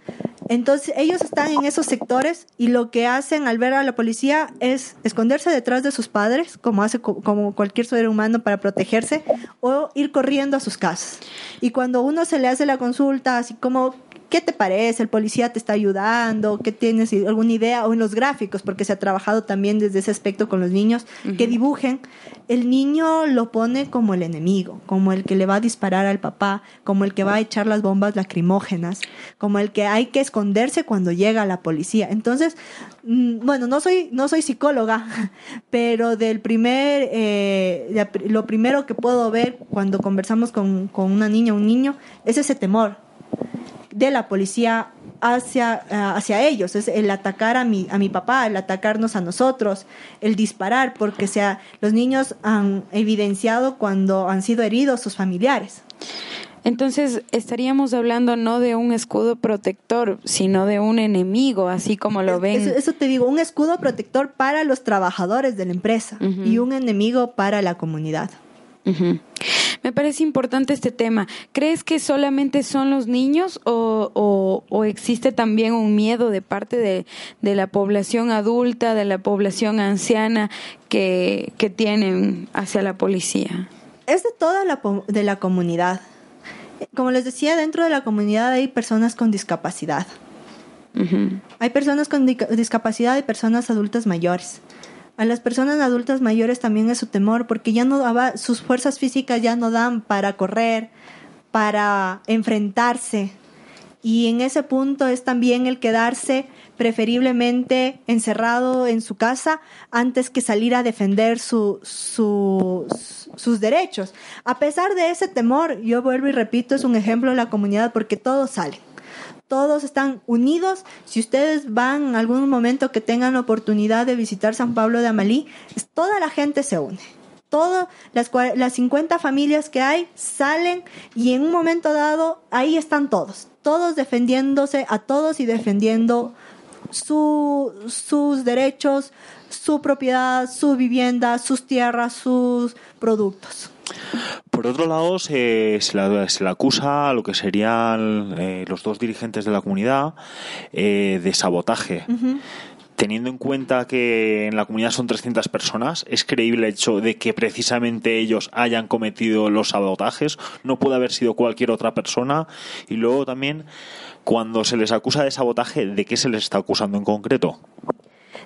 [0.47, 4.53] Entonces ellos están en esos sectores y lo que hacen al ver a la policía
[4.59, 9.23] es esconderse detrás de sus padres, como hace como cualquier ser humano para protegerse,
[9.59, 11.19] o ir corriendo a sus casas.
[11.61, 13.95] Y cuando uno se le hace la consulta, así como
[14.35, 15.01] ¿Qué te parece?
[15.01, 16.59] ¿El policía te está ayudando?
[16.61, 17.85] ¿Qué tienes alguna idea?
[17.85, 21.05] O en los gráficos, porque se ha trabajado también desde ese aspecto con los niños,
[21.37, 22.01] que dibujen.
[22.49, 26.19] El niño lo pone como el enemigo, como el que le va a disparar al
[26.19, 28.99] papá, como el que va a echar las bombas lacrimógenas,
[29.37, 32.09] como el que hay que esconderse cuando llega la policía.
[32.11, 32.57] Entonces,
[33.03, 35.07] mm, bueno, no soy, no soy psicóloga,
[35.69, 41.53] pero del primer, eh, lo primero que puedo ver cuando conversamos con, con una niña
[41.53, 43.05] o un niño es ese temor
[43.95, 44.89] de la policía
[45.21, 49.21] hacia, eh, hacia ellos, es el atacar a mi, a mi papá, el atacarnos a
[49.21, 49.85] nosotros,
[50.19, 55.81] el disparar, porque sea, los niños han evidenciado cuando han sido heridos sus familiares.
[56.65, 62.41] Entonces estaríamos hablando no de un escudo protector, sino de un enemigo, así como lo
[62.41, 62.67] ven.
[62.75, 67.31] Eso, te digo, un escudo protector para los trabajadores de la empresa y un enemigo
[67.31, 68.29] para la comunidad.
[69.85, 71.27] Me parece importante este tema.
[71.51, 77.67] ¿Crees que solamente son los niños o, existe también un miedo de parte de, la
[77.67, 80.49] población adulta, de la población anciana
[80.89, 83.69] que, tienen hacia la policía?
[84.07, 86.01] Es de toda la, de la comunidad.
[86.95, 90.07] Como les decía, dentro de la comunidad hay personas con discapacidad.
[91.59, 94.61] Hay personas con discapacidad y personas adultas mayores.
[95.17, 98.03] A las personas adultas mayores también es su temor porque ya no
[98.35, 100.89] sus fuerzas físicas ya no dan para correr,
[101.51, 103.31] para enfrentarse.
[104.03, 106.47] Y en ese punto es también el quedarse
[106.77, 114.13] preferiblemente encerrado en su casa antes que salir a defender su, sus derechos.
[114.43, 117.93] A pesar de ese temor, yo vuelvo y repito, es un ejemplo de la comunidad
[117.93, 118.79] porque todos salen
[119.47, 120.85] todos están unidos.
[121.05, 125.07] Si ustedes van en algún momento que tengan la oportunidad de visitar San Pablo de
[125.07, 125.47] Amalí,
[125.93, 126.99] toda la gente se une.
[127.49, 130.83] Todas las, las 50 familias que hay salen
[131.15, 136.33] y en un momento dado ahí están todos, todos defendiéndose a todos y defendiendo
[136.91, 139.11] sus derechos,
[139.49, 143.69] su propiedad, su vivienda, sus tierras, sus productos.
[144.49, 149.45] Por otro lado, se, se, le, acusa a lo que serían eh, los dos dirigentes
[149.45, 150.13] de la comunidad
[150.71, 152.05] eh, de sabotaje.
[152.95, 157.17] Teniendo en cuenta que en la comunidad son 300 personas, ¿es creíble el hecho de
[157.17, 160.37] que precisamente ellos hayan cometido los sabotajes?
[160.63, 162.47] No puede haber sido cualquier otra persona.
[162.87, 163.65] Y luego también,
[164.23, 167.59] cuando se les acusa de sabotaje, ¿de qué se les está acusando en concreto?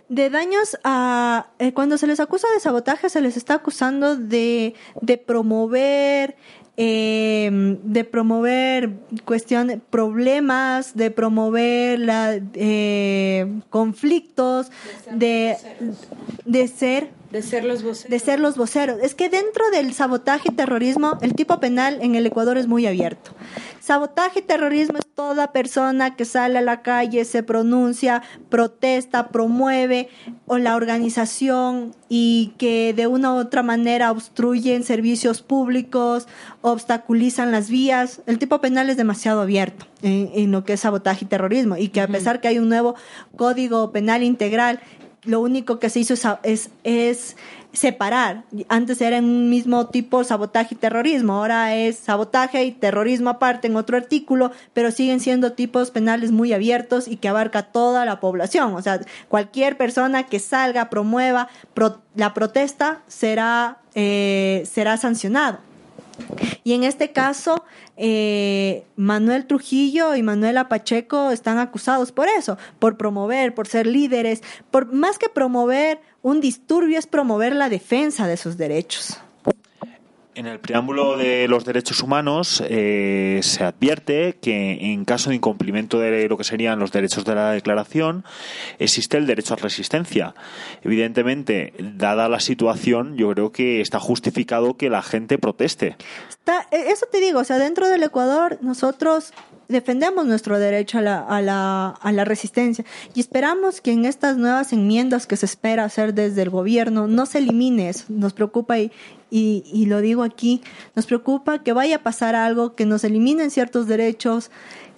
[0.09, 1.47] De daños a...
[1.59, 6.35] Eh, cuando se les acusa de sabotaje, se les está acusando de, de promover...
[6.81, 7.49] Eh,
[7.83, 8.91] de promover
[9.25, 14.71] cuestiones, problemas, de promover la, eh, conflictos,
[15.11, 15.57] de,
[16.45, 18.09] de ser de ser los voceros.
[18.09, 18.99] De ser los voceros.
[19.01, 22.87] Es que dentro del sabotaje y terrorismo, el tipo penal en el Ecuador es muy
[22.87, 23.31] abierto.
[23.79, 30.09] Sabotaje y terrorismo es toda persona que sale a la calle, se pronuncia, protesta, promueve
[30.45, 36.27] o la organización y que de una u otra manera obstruyen servicios públicos,
[36.61, 38.21] obstaculizan las vías.
[38.25, 42.01] El tipo penal es demasiado abierto en, lo que es sabotaje y terrorismo y que
[42.01, 42.95] a pesar que hay un nuevo
[43.35, 44.79] código penal integral
[45.23, 46.13] lo único que se hizo
[46.43, 47.35] es, es,
[47.71, 48.45] separar.
[48.67, 53.75] Antes era un mismo tipo sabotaje y terrorismo, ahora es sabotaje y terrorismo aparte en
[53.75, 58.73] otro artículo, pero siguen siendo tipos penales muy abiertos y que abarca toda la población.
[58.73, 61.47] O sea, cualquier persona que salga, promueva
[62.15, 65.68] la protesta será, eh, será sancionado.
[66.63, 67.63] Y en este caso,
[67.97, 74.41] eh, Manuel Trujillo y Manuela Pacheco están acusados por eso, por promover, por ser líderes,
[74.71, 79.19] por más que promover un disturbio es promover la defensa de sus derechos.
[80.35, 85.99] En el preámbulo de los derechos humanos eh, se advierte que en caso de incumplimiento
[85.99, 88.23] de lo que serían los derechos de la declaración
[88.77, 90.35] existe el derecho a resistencia.
[90.83, 95.97] Evidentemente, dada la situación, yo creo que está justificado que la gente proteste.
[96.71, 99.33] Eh, eso te digo, o sea, dentro del Ecuador nosotros
[99.67, 104.37] defendemos nuestro derecho a la, a, la, a la resistencia y esperamos que en estas
[104.37, 108.05] nuevas enmiendas que se espera hacer desde el gobierno no se elimine eso.
[108.09, 108.91] Nos preocupa y,
[109.31, 110.61] y, lo digo aquí,
[110.95, 114.51] nos preocupa que vaya a pasar algo, que nos eliminen ciertos derechos,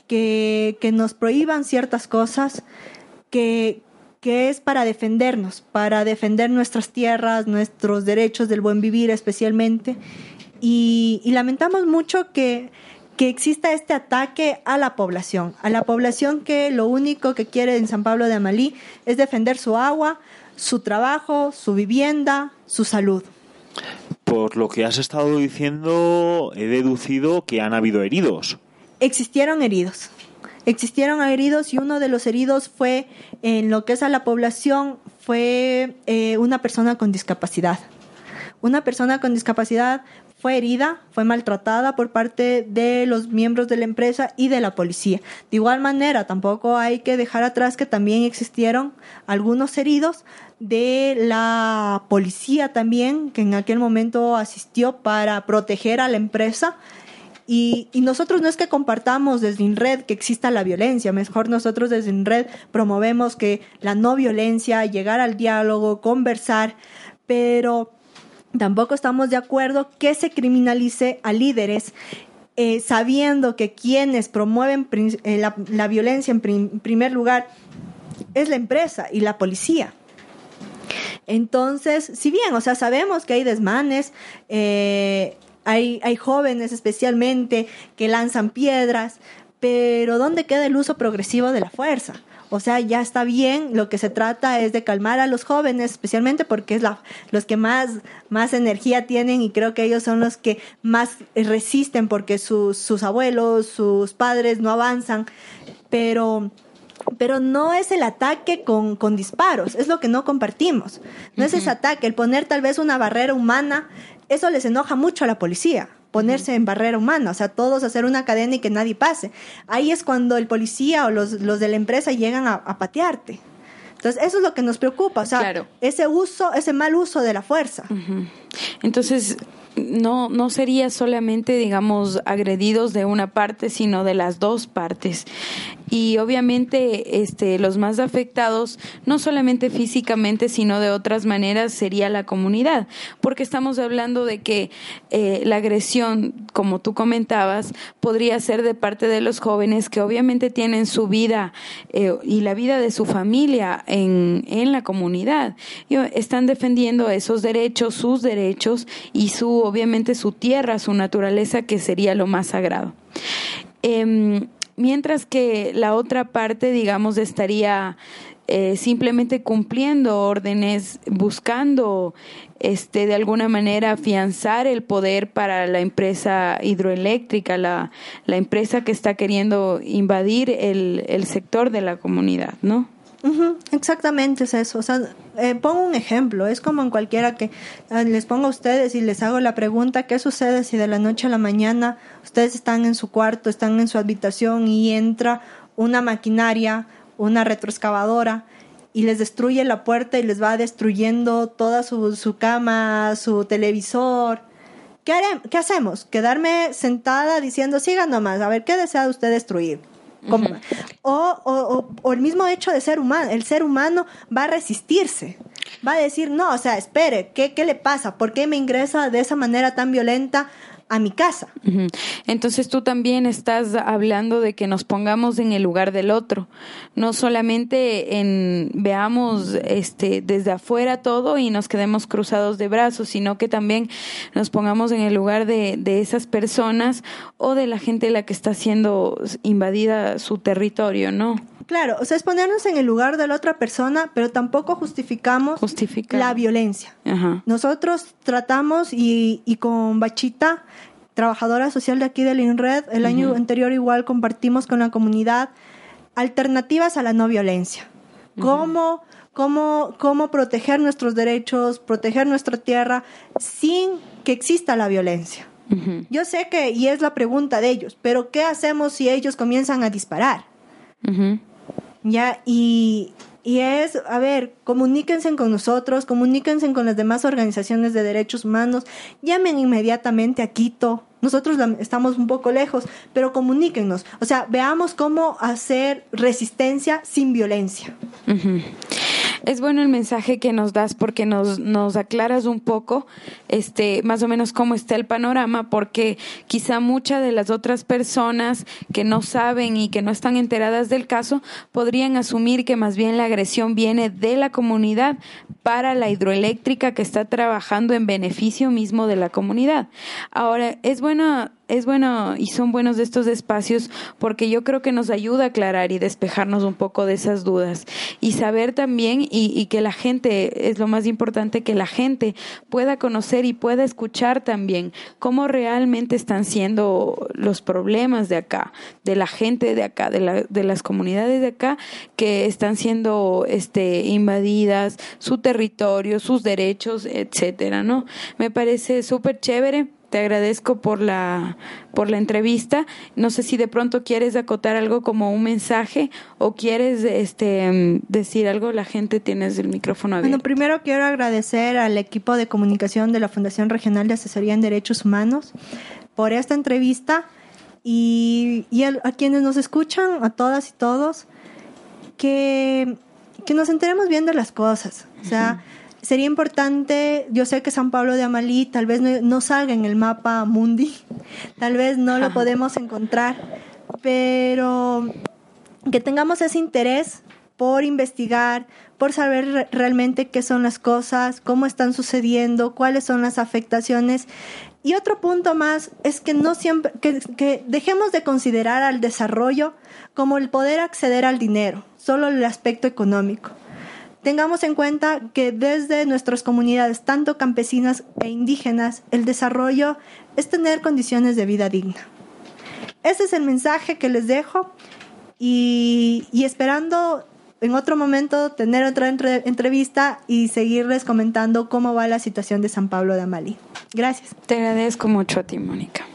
[0.07, 2.63] que, que nos prohíban ciertas cosas,
[3.29, 3.81] que,
[4.19, 9.97] que es para defendernos, para defender nuestras tierras, nuestros derechos del buen vivir especialmente.
[10.61, 12.71] Y, y lamentamos mucho que,
[13.17, 17.77] que exista este ataque a la población, a la población que lo único que quiere
[17.77, 18.75] en San Pablo de Amalí
[19.05, 20.19] es defender su agua,
[20.55, 23.23] su trabajo, su vivienda, su salud.
[24.31, 28.59] Por lo que has estado diciendo, he deducido que han habido heridos.
[29.01, 30.09] Existieron heridos.
[30.65, 33.07] Existieron heridos y uno de los heridos fue,
[33.41, 37.79] en lo que es a la población, fue eh, una persona con discapacidad.
[38.61, 40.03] Una persona con discapacidad
[40.41, 44.73] fue herida, fue maltratada por parte de los miembros de la empresa y de la
[44.73, 45.19] policía.
[45.51, 48.93] De igual manera, tampoco hay que dejar atrás que también existieron
[49.27, 50.25] algunos heridos,
[50.59, 56.77] de la policía también, que en aquel momento asistió para proteger a la empresa.
[57.47, 62.11] Y, nosotros no es que compartamos desde INRED que exista la violencia, mejor nosotros desde
[62.11, 66.75] INRED promovemos que la no violencia, llegar al diálogo, conversar,
[67.25, 67.91] pero
[68.57, 71.93] tampoco estamos de acuerdo que se criminalice a líderes
[72.57, 74.87] eh, sabiendo que quienes promueven
[75.23, 77.47] eh, la, violencia en primer lugar
[78.33, 79.93] es la empresa y la policía.
[81.27, 84.11] Entonces, si bien, o sea, sabemos que hay desmanes,
[84.49, 89.19] eh, hay, hay jóvenes especialmente que lanzan piedras,
[89.59, 92.21] pero ¿dónde queda el uso progresivo de la fuerza?
[92.53, 95.91] O sea, ya está bien, lo que se trata es de calmar a los jóvenes,
[95.91, 96.99] especialmente porque es la,
[97.31, 102.09] los que más, más energía tienen y creo que ellos son los que más resisten
[102.09, 105.27] porque sus, sus abuelos, sus padres no avanzan,
[105.89, 106.51] pero
[107.17, 111.01] pero no es el ataque con, con, disparos, es lo que no compartimos.
[111.35, 113.89] No es ese ataque, el poner tal vez una barrera humana,
[114.29, 118.05] eso les enoja mucho a la policía, ponerse en barrera humana, o sea, todos hacer
[118.05, 119.31] una cadena y que nadie pase.
[119.67, 123.39] Ahí es cuando el policía o los, los de la empresa llegan a, patearte.
[123.95, 127.33] Entonces, eso es lo que nos preocupa, o sea, ese uso, ese mal uso de
[127.33, 127.83] la fuerza.
[128.81, 129.37] Entonces,
[129.75, 135.25] no, no sería solamente, digamos, agredidos de una parte, sino de las dos partes
[135.91, 142.25] y obviamente este los más afectados no solamente físicamente sino de otras maneras sería la
[142.25, 142.87] comunidad
[143.19, 144.71] porque estamos hablando de que
[145.11, 150.49] eh, la agresión como tú comentabas podría ser de parte de los jóvenes que obviamente
[150.49, 151.53] tienen su vida
[151.89, 155.55] eh, y la vida de su familia en, en la comunidad.
[155.89, 161.79] Y están defendiendo esos derechos sus derechos y su obviamente su tierra su naturaleza que
[161.79, 162.93] sería lo más sagrado.
[163.83, 167.97] Eh, mientras que la otra parte, digamos, estaría
[168.47, 172.13] eh, simplemente cumpliendo órdenes, buscando
[172.59, 177.91] este, de alguna manera afianzar el poder para la empresa hidroeléctrica, la,
[178.25, 182.89] la empresa que está queriendo invadir el, el sector de la comunidad, ¿no?
[183.71, 184.79] Exactamente es eso.
[184.79, 185.01] O sea,
[185.37, 186.47] eh, pongo un ejemplo.
[186.47, 187.51] Es como en cualquiera que
[187.89, 190.99] eh, les pongo a ustedes y les hago la pregunta, ¿qué sucede si de la
[190.99, 195.41] noche a la mañana ustedes están en su cuarto, están en su habitación y entra
[195.75, 198.45] una maquinaria, una retroexcavadora
[198.93, 204.41] y les destruye la puerta y les va destruyendo toda su, su cama, su televisor?
[205.03, 206.05] ¿Qué, haré, ¿Qué hacemos?
[206.05, 209.90] ¿Quedarme sentada diciendo, sigan nomás, a ver, ¿qué desea usted destruir?
[211.01, 214.05] O, o, el mismo hecho de ser humano, el ser humano
[214.35, 215.37] va a resistirse,
[215.85, 218.17] va a decir, no, o sea, espere, ¿qué, qué le pasa?
[218.17, 220.49] ¿Por qué me ingresa de esa manera tan violenta
[220.91, 221.47] a mi casa.
[222.27, 226.49] Entonces tú también estás hablando de que nos pongamos en el lugar del otro,
[226.95, 233.37] no solamente en veamos este desde afuera todo y nos quedemos cruzados de brazos, sino
[233.37, 233.89] que también
[234.35, 237.05] nos pongamos en el lugar de, de esas personas
[237.37, 241.37] o de la gente la que está siendo invadida su territorio, ¿no?
[241.65, 245.59] Claro, o sea, es ponernos en el lugar de la otra persona, pero tampoco justificamos
[246.11, 246.95] la violencia.
[247.45, 250.63] Nosotros tratamos y, y con Bachita
[251.13, 252.85] trabajadora social de aquí del INRED.
[252.91, 255.49] El año anterior igual compartimos con la comunidad
[256.15, 257.87] alternativas a la no violencia.
[258.39, 259.03] ¿Cómo,
[259.33, 263.03] cómo, cómo proteger nuestros derechos, proteger nuestra tierra
[263.39, 263.91] sin
[264.23, 265.47] que exista la violencia?
[266.09, 269.83] Yo sé que, y es la pregunta de ellos, pero ¿qué hacemos si ellos comienzan
[269.83, 270.43] a disparar?
[272.03, 278.03] Ya, y, y es, a ver, comuníquense con nosotros, comuníquense con las demás organizaciones de
[278.03, 278.85] derechos humanos,
[279.21, 281.03] llamen inmediatamente a Quito.
[281.21, 284.05] Nosotros estamos un poco lejos, pero comuníquennos.
[284.19, 287.95] O sea, veamos cómo hacer resistencia sin violencia.
[289.45, 293.07] Es bueno el mensaje que nos das porque nos, nos aclaras un poco,
[293.47, 296.17] este, más o menos cómo está el panorama, porque
[296.47, 301.07] quizá muchas de las otras personas que no saben y que no están enteradas del
[301.07, 305.17] caso podrían asumir que más bien la agresión viene de la comunidad
[305.63, 309.89] para la hidroeléctrica que está trabajando en beneficio mismo de la comunidad.
[310.31, 315.09] Ahora, es bueno es bueno y son buenos estos espacios porque yo creo que nos
[315.09, 317.85] ayuda a aclarar y despejarnos un poco de esas dudas
[318.19, 322.35] y saber también y, que la gente, es lo más importante, que la gente
[322.69, 328.73] pueda conocer y pueda escuchar también cómo realmente están siendo los problemas de acá,
[329.05, 331.77] de la gente de acá, de, la, de las comunidades de acá
[332.17, 338.05] que están siendo este, invadidas, su territorio, sus derechos, etcétera, ¿no?
[338.37, 341.57] Me parece súper chévere te agradezco por la,
[341.95, 342.85] por la entrevista.
[343.15, 348.47] No sé si de pronto quieres acotar algo como un mensaje o quieres este, decir
[348.47, 348.73] algo.
[348.73, 350.29] La gente tienes el micrófono abierto.
[350.29, 354.59] Bueno, primero quiero agradecer al equipo de comunicación de la Fundación Regional de Asesoría en
[354.59, 355.53] Derechos Humanos
[356.13, 357.25] por esta entrevista
[357.81, 358.65] y,
[359.03, 361.25] a, quienes nos escuchan, a todas y todos,
[362.17, 362.97] que,
[363.45, 365.07] que nos enteremos bien de las cosas.
[365.21, 365.63] O sea,
[366.01, 369.95] sería importante, yo sé que San Pablo de Amalí tal vez no, salga en el
[369.95, 370.95] mapa mundi,
[371.59, 373.35] tal vez no lo podemos encontrar,
[374.01, 375.07] pero
[375.91, 377.21] que tengamos ese interés
[377.57, 378.65] por investigar,
[378.97, 384.27] por saber realmente qué son las cosas, cómo están sucediendo, cuáles son las afectaciones.
[384.83, 389.73] Y otro punto más es que no siempre, que, que dejemos de considerar al desarrollo
[390.15, 393.51] como el poder acceder al dinero, solo el aspecto económico
[394.23, 399.97] Tengamos en cuenta que desde nuestras comunidades, tanto campesinas e indígenas, el desarrollo
[400.35, 402.07] es tener condiciones de vida digna.
[403.03, 404.71] Ese es el mensaje que les dejo
[405.39, 407.25] y, esperando
[407.61, 412.89] en otro momento tener otra entrevista y seguirles comentando cómo va la situación de San
[412.89, 413.57] Pablo de Amalí.
[413.93, 414.35] Gracias.
[414.45, 416.05] Te agradezco mucho a ti, Mónica.